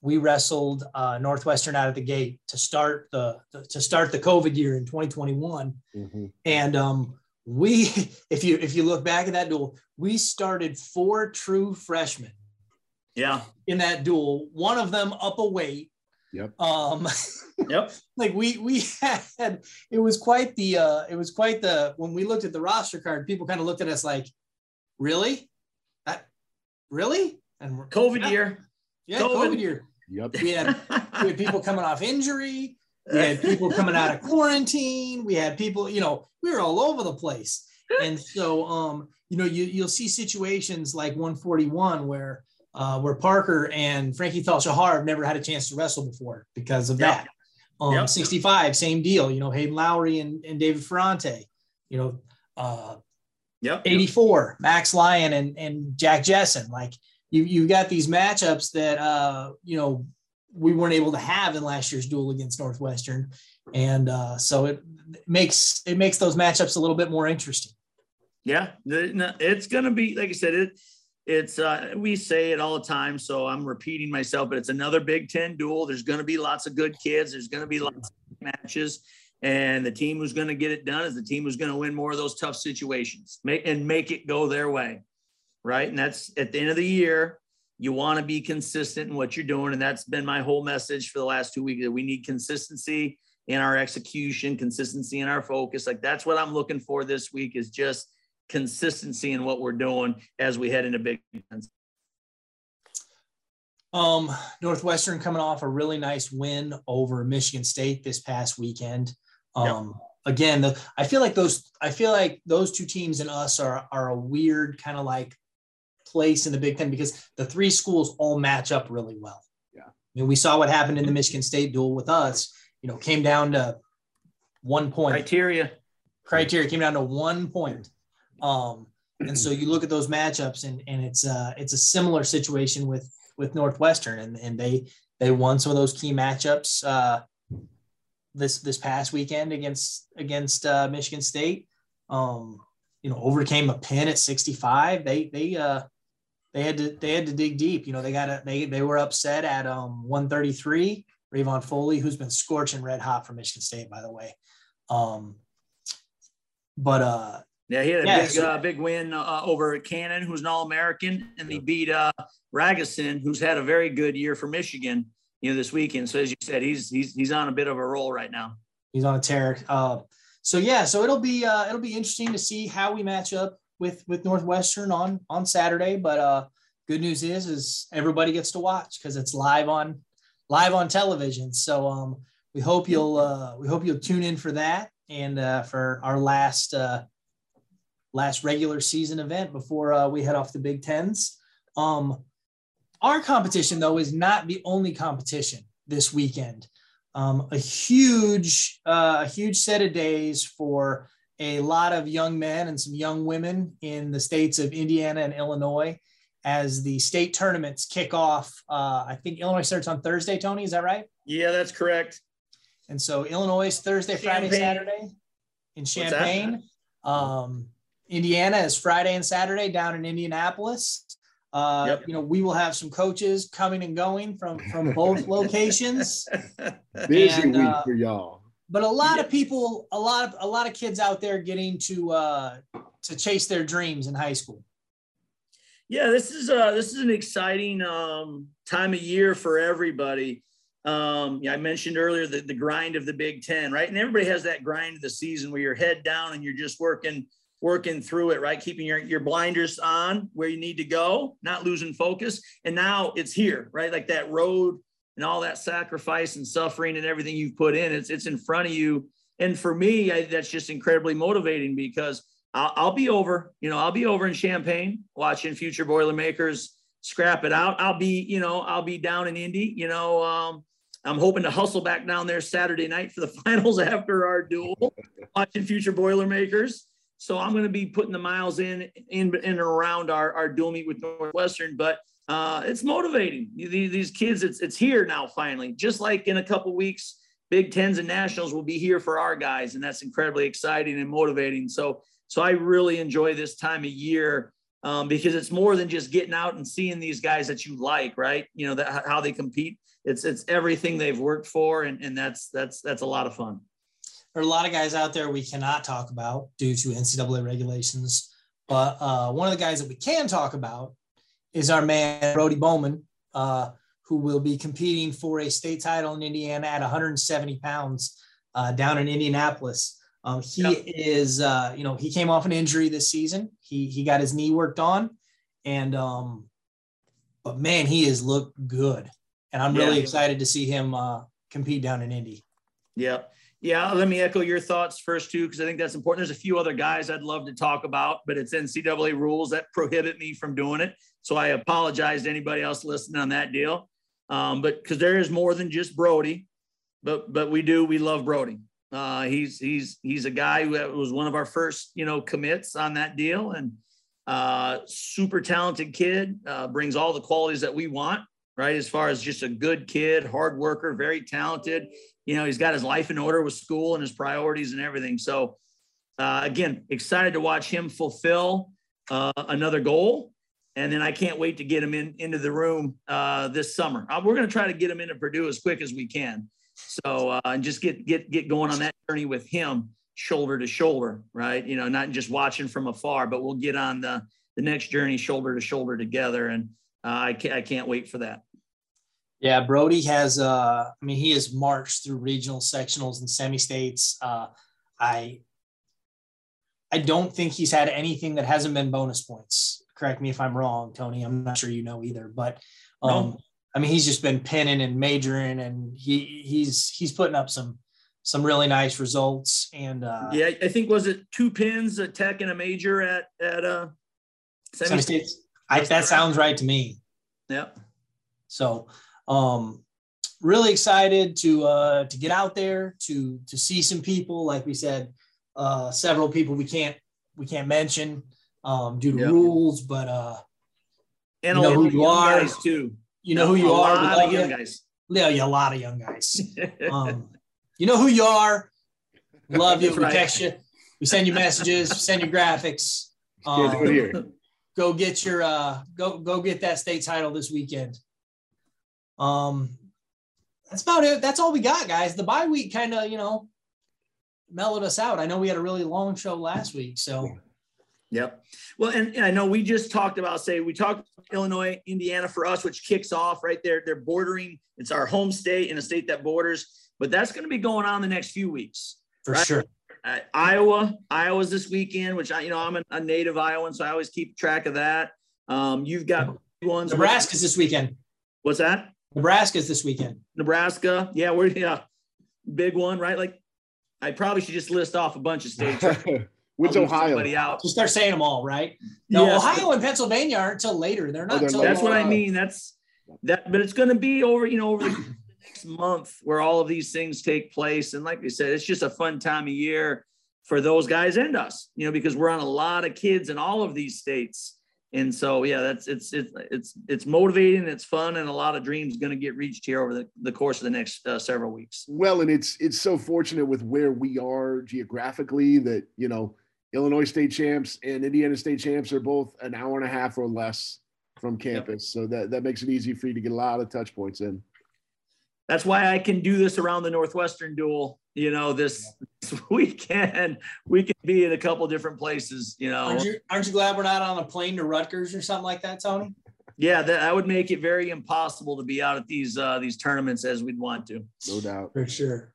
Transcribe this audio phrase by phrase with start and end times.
[0.00, 4.18] we wrestled uh, Northwestern out of the gate to start the, the to start the
[4.18, 5.74] COVID year in 2021.
[5.96, 6.32] Mhm.
[6.44, 7.18] And um,
[7.48, 7.86] we,
[8.30, 12.32] if you if you look back at that duel, we started four true freshmen
[13.14, 13.40] Yeah.
[13.66, 14.48] in that duel.
[14.52, 15.90] One of them up a weight.
[16.32, 16.60] Yep.
[16.60, 17.08] Um,
[17.68, 17.90] Yep.
[18.16, 22.22] like we we had it was quite the uh it was quite the when we
[22.24, 24.26] looked at the roster card, people kind of looked at us like,
[25.00, 25.50] really,
[26.06, 26.28] that
[26.90, 28.68] really, and we're COVID yeah, year.
[29.08, 29.34] yeah, COVID.
[29.54, 29.88] COVID year.
[30.08, 30.36] Yep.
[30.40, 30.76] We had
[31.22, 32.76] we had people coming off injury.
[33.12, 35.24] We had people coming out of quarantine.
[35.24, 37.66] We had people, you know, we were all over the place.
[38.02, 42.44] And so, um, you know, you, you'll see situations like 141 where
[42.74, 46.90] uh, where Parker and Frankie Tal-Shahar have never had a chance to wrestle before because
[46.90, 47.08] of Yep.
[47.08, 47.28] that.
[47.80, 48.08] Um, Yep.
[48.08, 49.30] 65, same deal.
[49.30, 51.46] You know, Hayden Lowry and, and David Ferrante.
[51.88, 52.18] You know,
[52.56, 52.96] uh,
[53.62, 53.82] Yep.
[53.86, 56.68] 84, Max Lyon and, and Jack Jessen.
[56.70, 56.92] Like
[57.30, 60.06] you, you've got these matchups that, uh, you know,
[60.52, 63.30] we weren't able to have in last year's duel against Northwestern.
[63.74, 64.82] And uh, so it
[65.26, 67.72] makes, it makes those matchups a little bit more interesting.
[68.44, 68.70] Yeah.
[68.86, 70.80] It's gonna be like I said, it
[71.26, 75.00] it's uh we say it all the time, so I'm repeating myself, but it's another
[75.00, 75.84] Big Ten duel.
[75.84, 79.00] There's gonna be lots of good kids, there's gonna be lots of matches.
[79.42, 81.76] And the team who's going to get it done is the team who's going to
[81.76, 85.02] win more of those tough situations, make and make it go their way,
[85.62, 85.88] right?
[85.88, 87.38] And that's at the end of the year.
[87.78, 89.72] You want to be consistent in what you're doing.
[89.72, 93.18] And that's been my whole message for the last two weeks that we need consistency
[93.46, 95.86] in our execution, consistency in our focus.
[95.86, 98.10] Like that's what I'm looking for this week is just
[98.48, 101.68] consistency in what we're doing as we head into big events.
[103.92, 109.12] Um, Northwestern coming off a really nice win over Michigan State this past weekend.
[109.54, 109.94] Um,
[110.26, 110.34] yep.
[110.34, 113.88] again, the, I feel like those I feel like those two teams and us are
[113.90, 115.34] are a weird kind of like
[116.10, 119.42] place in the Big Ten because the three schools all match up really well.
[119.74, 119.82] Yeah.
[119.86, 122.54] I mean, we saw what happened in the Michigan State duel with us.
[122.82, 123.78] You know, came down to
[124.62, 125.14] one point.
[125.14, 125.72] Criteria.
[126.24, 127.88] Criteria came down to one point.
[128.42, 128.86] Um,
[129.20, 132.86] and so you look at those matchups, and and it's uh it's a similar situation
[132.86, 134.86] with with Northwestern, and and they
[135.18, 137.20] they won some of those key matchups uh,
[138.34, 141.66] this this past weekend against against uh, Michigan State.
[142.08, 142.60] Um,
[143.02, 145.04] you know, overcame a pin at 65.
[145.04, 145.82] They they uh
[146.58, 147.86] they had to they had to dig deep.
[147.86, 151.06] You know, they got a, they they were upset at um 133.
[151.32, 154.34] Rayvion Foley, who's been scorching red hot for Michigan State, by the way.
[154.90, 155.36] Um,
[156.76, 160.24] but uh, yeah, he had a yeah, big so, uh, big win uh, over Cannon,
[160.24, 162.10] who's an All American, and he beat uh,
[162.52, 165.06] Ragusin, who's had a very good year for Michigan.
[165.40, 166.10] You know, this weekend.
[166.10, 168.56] So as you said, he's he's he's on a bit of a roll right now.
[168.92, 169.58] He's on a tear.
[169.68, 170.00] Uh,
[170.42, 173.60] so yeah, so it'll be uh, it'll be interesting to see how we match up
[173.78, 175.96] with with Northwestern on on Saturday.
[175.96, 176.46] But uh,
[176.86, 180.00] good news is is everybody gets to watch because it's live on
[180.48, 181.52] live on television.
[181.52, 182.16] So um,
[182.54, 186.18] we hope you'll uh, we hope you'll tune in for that and uh, for our
[186.18, 187.04] last uh,
[188.12, 191.38] last regular season event before uh, we head off the Big Tens.
[191.76, 192.24] Um,
[193.00, 196.66] our competition though is not the only competition this weekend
[197.18, 201.08] um, a huge, uh, a huge set of days for
[201.40, 205.32] a lot of young men and some young women in the states of Indiana and
[205.32, 205.98] Illinois
[206.44, 208.62] as the state tournaments kick off.
[208.68, 210.64] Uh, I think Illinois starts on Thursday, Tony.
[210.64, 211.04] Is that right?
[211.24, 212.20] Yeah, that's correct.
[212.88, 214.48] And so Illinois is Thursday, Champaign.
[214.50, 215.10] Friday, Saturday
[215.76, 216.62] in Champaign.
[217.04, 217.66] Um,
[218.08, 221.04] Indiana is Friday and Saturday down in Indianapolis.
[221.52, 222.04] Uh, yep.
[222.06, 226.28] You know, we will have some coaches coming and going from from both locations.
[227.08, 228.37] Busy and, week uh, for y'all.
[228.70, 229.26] But a lot yep.
[229.26, 232.56] of people, a lot of a lot of kids out there getting to uh,
[233.02, 234.62] to chase their dreams in high school.
[235.88, 240.42] Yeah, this is uh this is an exciting um, time of year for everybody.
[240.84, 243.88] Um, yeah, I mentioned earlier the, the grind of the Big Ten, right?
[243.88, 246.78] And everybody has that grind of the season where you're head down and you're just
[246.78, 247.26] working
[247.60, 248.60] working through it, right?
[248.60, 252.40] Keeping your, your blinders on where you need to go, not losing focus.
[252.64, 253.92] And now it's here, right?
[253.92, 254.78] Like that road
[255.18, 258.68] and all that sacrifice and suffering and everything you've put in, it's, it's in front
[258.68, 259.08] of you.
[259.40, 262.22] And for me, I, that's just incredibly motivating because
[262.54, 267.42] I'll, I'll, be over, you know, I'll be over in Champaign watching future Boilermakers scrap
[267.42, 267.80] it out.
[267.80, 270.62] I'll be, you know, I'll be down in Indy, you know, um,
[271.04, 274.94] I'm hoping to hustle back down there Saturday night for the finals after our duel,
[275.36, 276.86] watching future Boilermakers.
[277.16, 280.48] So I'm going to be putting the miles in in, in and around our, our
[280.48, 281.98] dual meet with Northwestern, but
[282.28, 283.50] uh, it's motivating.
[283.56, 285.72] These, these kids, it's it's here now finally.
[285.72, 287.18] Just like in a couple weeks,
[287.50, 291.08] Big Tens and Nationals will be here for our guys, and that's incredibly exciting and
[291.08, 291.68] motivating.
[291.68, 296.10] So so I really enjoy this time of year um, because it's more than just
[296.10, 298.46] getting out and seeing these guys that you like, right?
[298.54, 299.78] You know that how they compete.
[300.04, 303.60] It's it's everything they've worked for, and and that's that's that's a lot of fun
[304.34, 307.44] there are a lot of guys out there we cannot talk about due to NCAA
[307.44, 308.32] regulations.
[308.68, 310.92] But uh, one of the guys that we can talk about
[311.58, 313.02] is our man Brody Bowman,
[313.34, 313.70] uh,
[314.02, 318.22] who will be competing for a state title in Indiana at 170 pounds
[318.54, 320.00] uh, down in Indianapolis.
[320.24, 320.82] Um, he yep.
[320.86, 323.50] is, uh, you know, he came off an injury this season.
[323.60, 325.10] He he got his knee worked on,
[325.64, 326.44] and um,
[327.44, 329.08] but man, he has looked good,
[329.52, 332.44] and I'm really excited to see him uh, compete down in Indy.
[332.96, 333.32] Yep.
[333.60, 336.26] Yeah, let me echo your thoughts first too, because I think that's important.
[336.26, 339.66] There's a few other guys I'd love to talk about, but it's NCAA rules that
[339.72, 340.94] prohibit me from doing it.
[341.22, 343.88] So I apologize to anybody else listening on that deal.
[344.30, 346.46] Um, but because there is more than just Brody,
[347.02, 348.60] but but we do we love Brody.
[348.92, 352.76] Uh, he's he's he's a guy who was one of our first you know commits
[352.76, 353.72] on that deal, and
[354.26, 356.38] uh, super talented kid.
[356.46, 358.20] Uh, brings all the qualities that we want
[358.58, 358.74] right?
[358.74, 361.86] As far as just a good kid, hard worker, very talented,
[362.28, 365.16] you know, he's got his life in order with school and his priorities and everything.
[365.16, 365.56] So,
[366.18, 368.72] uh, again, excited to watch him fulfill
[369.10, 370.32] uh, another goal.
[370.76, 374.06] And then I can't wait to get him in into the room uh, this summer.
[374.10, 376.50] Uh, we're going to try to get him into Purdue as quick as we can.
[376.74, 380.66] So uh, and just get get get going on that journey with him, shoulder to
[380.66, 381.66] shoulder, right?
[381.66, 384.22] You know, not just watching from afar, but we'll get on the
[384.56, 386.48] the next journey shoulder to shoulder together.
[386.48, 386.68] And
[387.02, 388.42] I can't I can't wait for that.
[389.40, 390.38] Yeah, Brody has.
[390.38, 394.18] Uh, I mean, he has marched through regional sectionals and semi states.
[394.20, 394.48] Uh,
[394.98, 395.40] I
[396.90, 399.84] I don't think he's had anything that hasn't been bonus points.
[399.94, 401.22] Correct me if I'm wrong, Tony.
[401.22, 402.62] I'm not sure you know either, but
[403.02, 403.38] um, no.
[403.74, 407.78] I mean, he's just been pinning and majoring, and he he's he's putting up some
[408.22, 409.68] some really nice results.
[409.72, 413.28] And uh, yeah, I think was it two pins, a tech and a major at
[413.40, 413.88] at uh,
[414.74, 415.36] semi states.
[415.68, 416.98] that sounds right to me.
[417.48, 417.66] Yeah.
[418.46, 418.88] So,
[419.28, 419.84] um,
[420.42, 424.44] really excited to uh, to get out there to to see some people.
[424.44, 425.12] Like we said,
[425.56, 426.96] uh, several people we can't
[427.36, 428.22] we can't mention
[428.64, 429.30] um, due to yep.
[429.30, 430.36] rules, but uh,
[431.42, 432.94] and you know who you are too.
[433.22, 433.94] You know who you a are.
[433.94, 434.82] Lot of young guys.
[435.10, 436.40] Yeah, yeah, a lot of young guys.
[436.90, 437.28] um,
[437.78, 438.70] you know who you are.
[439.50, 439.92] Love you.
[439.92, 440.12] we right.
[440.12, 440.52] text you.
[441.00, 441.90] We send you messages.
[441.90, 443.06] send you graphics.
[443.46, 444.32] Um,
[444.76, 447.98] go get your uh, go go get that state title this weekend.
[449.18, 449.70] Um,
[450.70, 451.20] that's about it.
[451.22, 452.14] That's all we got, guys.
[452.14, 453.48] The bye week kind of, you know,
[454.52, 455.18] mellowed us out.
[455.18, 457.28] I know we had a really long show last week, so.
[458.10, 458.42] Yep.
[458.78, 462.46] Well, and, and I know we just talked about say we talked Illinois, Indiana for
[462.46, 463.82] us, which kicks off right there.
[463.84, 464.58] They're bordering.
[464.78, 467.84] It's our home state in a state that borders, but that's going to be going
[467.84, 468.96] on the next few weeks.
[469.24, 469.46] For right?
[469.46, 469.64] sure.
[470.04, 473.84] Uh, Iowa, Iowa's this weekend, which I, you know, I'm a, a, native Iowan, so
[473.84, 475.10] I always keep track of that.
[475.48, 476.92] Um, you've got ones.
[476.92, 477.96] Nebraska's this weekend.
[478.42, 478.92] What's that?
[479.14, 480.20] Nebraska's this weekend.
[480.36, 481.80] Nebraska, yeah, we're yeah,
[482.52, 483.18] big one, right?
[483.18, 483.40] Like,
[484.00, 485.84] I probably should just list off a bunch of states.
[486.56, 487.18] Which Ohio?
[487.36, 487.62] Out.
[487.62, 488.76] Just start saying them all, right?
[489.08, 491.12] No, yes, Ohio and Pennsylvania aren't until later.
[491.12, 491.36] They're not.
[491.36, 492.34] Oh, they're that's what I mean.
[492.34, 492.76] That's
[493.22, 494.44] that, but it's going to be over.
[494.44, 497.94] You know, over the next month where all of these things take place.
[497.94, 500.04] And like we said, it's just a fun time of year
[500.46, 501.70] for those guys and us.
[501.76, 504.57] You know, because we're on a lot of kids in all of these states
[504.92, 508.64] and so yeah that's it's it's it's it's motivating it's fun and a lot of
[508.64, 511.50] dreams going to get reached here over the, the course of the next uh, several
[511.50, 516.34] weeks well and it's it's so fortunate with where we are geographically that you know
[516.72, 520.26] illinois state champs and indiana state champs are both an hour and a half or
[520.26, 520.80] less
[521.20, 522.04] from campus yep.
[522.04, 524.20] so that that makes it easy for you to get a lot of touch points
[524.20, 524.42] in
[525.48, 527.98] that's why I can do this around the Northwestern dual.
[528.18, 532.56] You know, this, this weekend we can be in a couple different places.
[532.58, 535.22] You know, aren't you, aren't you glad we're not on a plane to Rutgers or
[535.22, 536.14] something like that, Tony?
[536.56, 539.76] Yeah, that, that would make it very impossible to be out at these uh, these
[539.76, 541.04] tournaments as we'd want to.
[541.28, 542.32] No doubt, for sure.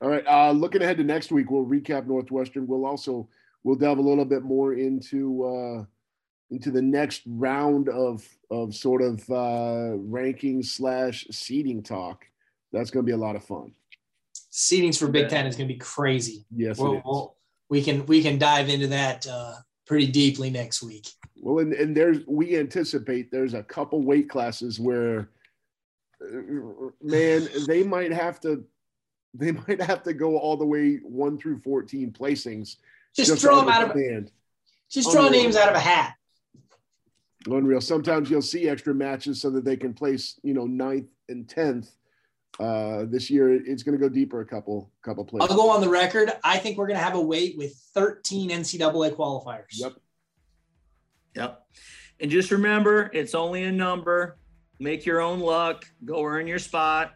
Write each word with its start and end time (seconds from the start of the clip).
All 0.00 0.08
right, 0.08 0.24
uh, 0.28 0.52
looking 0.52 0.80
ahead 0.80 0.98
to 0.98 1.04
next 1.04 1.32
week, 1.32 1.50
we'll 1.50 1.66
recap 1.66 2.06
Northwestern. 2.06 2.68
We'll 2.68 2.86
also 2.86 3.28
we'll 3.64 3.74
delve 3.74 3.98
a 3.98 4.02
little 4.02 4.24
bit 4.24 4.42
more 4.42 4.74
into. 4.74 5.44
Uh, 5.44 5.84
into 6.52 6.70
the 6.70 6.80
next 6.80 7.22
round 7.26 7.88
of 7.88 8.24
of 8.52 8.72
sort 8.72 9.02
of 9.02 9.28
uh, 9.28 9.96
ranking 9.96 10.62
slash 10.62 11.26
seeding 11.32 11.82
talk. 11.82 12.24
That's 12.72 12.88
going 12.88 13.04
to 13.04 13.06
be 13.06 13.14
a 13.14 13.16
lot 13.16 13.34
of 13.34 13.42
fun. 13.42 13.72
Seedings 14.56 14.98
for 14.98 15.08
Big 15.08 15.28
Ten 15.28 15.46
is 15.46 15.54
going 15.54 15.68
to 15.68 15.74
be 15.74 15.78
crazy. 15.78 16.46
Yes, 16.50 16.78
we'll, 16.78 17.02
we'll, 17.04 17.36
we 17.68 17.82
can 17.82 18.06
we 18.06 18.22
can 18.22 18.38
dive 18.38 18.70
into 18.70 18.86
that 18.86 19.26
uh, 19.26 19.56
pretty 19.86 20.06
deeply 20.06 20.48
next 20.48 20.82
week. 20.82 21.10
Well, 21.36 21.58
and, 21.58 21.74
and 21.74 21.94
there's 21.94 22.20
we 22.26 22.58
anticipate 22.58 23.30
there's 23.30 23.52
a 23.52 23.62
couple 23.62 24.00
weight 24.00 24.30
classes 24.30 24.80
where, 24.80 25.28
uh, 26.22 26.88
man, 27.02 27.46
they 27.66 27.82
might 27.82 28.12
have 28.12 28.40
to 28.40 28.64
they 29.34 29.52
might 29.52 29.82
have 29.82 30.02
to 30.04 30.14
go 30.14 30.38
all 30.38 30.56
the 30.56 30.64
way 30.64 31.00
one 31.02 31.36
through 31.36 31.58
fourteen 31.58 32.10
placings. 32.10 32.76
Just, 33.14 33.30
just 33.30 33.42
throw 33.42 33.56
them 33.56 33.68
out 33.68 33.82
of 33.82 33.94
band. 33.94 34.32
Just 34.90 35.12
draw 35.12 35.28
names 35.28 35.54
out 35.54 35.68
of 35.68 35.74
a 35.74 35.80
hat. 35.80 36.14
Unreal. 37.46 37.82
Sometimes 37.82 38.30
you'll 38.30 38.40
see 38.40 38.70
extra 38.70 38.94
matches 38.94 39.38
so 39.38 39.50
that 39.50 39.66
they 39.66 39.76
can 39.76 39.92
place, 39.92 40.40
you 40.42 40.54
know, 40.54 40.64
ninth 40.64 41.10
and 41.28 41.46
tenth. 41.46 41.90
Uh, 42.58 43.04
this 43.06 43.28
year, 43.28 43.52
it's 43.52 43.82
going 43.82 43.98
to 43.98 44.02
go 44.02 44.08
deeper 44.08 44.40
a 44.40 44.46
couple 44.46 44.90
couple 45.02 45.24
places. 45.24 45.50
I'll 45.50 45.56
go 45.56 45.70
on 45.70 45.80
the 45.80 45.88
record. 45.88 46.32
I 46.42 46.58
think 46.58 46.78
we're 46.78 46.86
going 46.86 46.98
to 46.98 47.04
have 47.04 47.14
a 47.14 47.20
weight 47.20 47.56
with 47.56 47.74
13 47.94 48.50
NCAA 48.50 49.14
qualifiers. 49.14 49.64
Yep. 49.72 49.92
Yep. 51.34 51.66
And 52.20 52.30
just 52.30 52.50
remember, 52.50 53.10
it's 53.12 53.34
only 53.34 53.64
a 53.64 53.72
number. 53.72 54.38
Make 54.78 55.04
your 55.04 55.20
own 55.20 55.40
luck. 55.40 55.84
Go 56.04 56.22
earn 56.24 56.46
your 56.46 56.58
spot. 56.58 57.14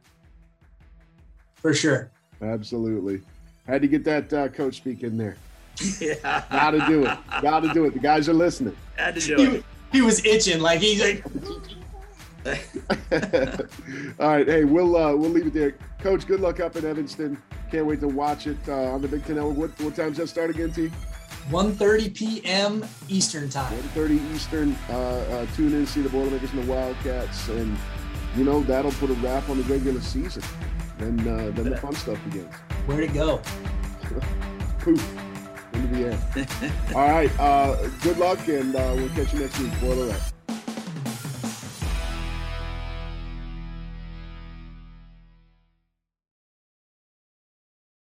For 1.55 1.73
sure. 1.73 2.11
Absolutely. 2.43 3.23
Had 3.67 3.83
to 3.83 3.89
get 3.89 4.05
that 4.05 4.33
uh, 4.33 4.49
coach 4.49 4.77
speak 4.77 5.03
in 5.03 5.17
there. 5.17 5.37
Yeah. 5.99 6.45
Got 6.51 6.73
to 6.73 6.85
do 6.87 7.07
it. 7.07 7.19
Got 7.41 7.61
to 7.61 7.73
do 7.73 7.87
it. 7.87 7.95
The 7.95 8.01
guys 8.01 8.29
are 8.29 8.35
listening. 8.35 8.77
Had 8.97 9.15
to 9.15 9.21
do 9.21 9.55
it 9.55 9.65
he 9.93 10.03
was 10.03 10.25
itching 10.25 10.61
like 10.61 10.81
he's 10.81 11.01
like. 11.01 11.25
All 14.19 14.29
right, 14.29 14.47
hey, 14.47 14.65
we'll 14.65 14.97
uh, 14.97 15.15
we'll 15.15 15.31
leave 15.31 15.47
it 15.47 15.53
there, 15.53 15.75
Coach. 15.99 16.27
Good 16.27 16.41
luck 16.41 16.61
up 16.61 16.77
in 16.77 16.85
Evanston. 16.85 17.41
Can't 17.71 17.87
wait 17.87 18.01
to 18.01 18.09
watch 18.09 18.47
it 18.47 18.57
uh, 18.67 18.93
on 18.93 19.03
the 19.03 19.09
Big 19.09 19.25
Ten 19.25 19.37
Network. 19.37 19.57
What 19.57 19.81
what 19.81 19.95
time's 19.95 20.17
that 20.17 20.29
start 20.29 20.51
again, 20.51 20.73
T? 20.73 20.91
1.30 21.49 22.15
p.m. 22.15 22.85
Eastern 23.09 23.49
time. 23.49 23.73
1.30 23.95 24.35
Eastern. 24.35 24.77
Uh, 24.89 24.93
uh, 24.93 25.47
tune 25.57 25.73
in, 25.73 25.87
see 25.87 26.03
the 26.03 26.09
Boilermakers 26.09 26.53
and 26.53 26.63
the 26.63 26.71
Wildcats, 26.71 27.49
and 27.49 27.77
you 28.37 28.45
know 28.45 28.63
that'll 28.63 28.93
put 28.93 29.11
a 29.11 29.15
wrap 29.15 29.49
on 29.49 29.57
the 29.57 29.65
regular 29.65 30.01
season. 30.01 30.43
And 30.99 31.21
uh, 31.21 31.51
then 31.51 31.71
the 31.71 31.77
fun 31.77 31.95
stuff 31.95 32.23
begins. 32.25 32.55
Where'd 32.87 33.05
it 33.05 33.15
go? 33.15 33.39
Poof 34.81 35.17
into 35.73 35.87
the 35.89 36.13
air. 36.13 36.73
All 36.95 37.09
right. 37.09 37.31
Uh, 37.41 37.89
good 38.03 38.19
luck, 38.19 38.47
and 38.49 38.75
uh, 38.77 38.93
we'll 38.97 39.09
catch 39.11 39.33
you 39.33 39.41
next 39.41 39.59
week. 39.59 39.73
Boiler 39.81 40.13
up. 40.13 40.21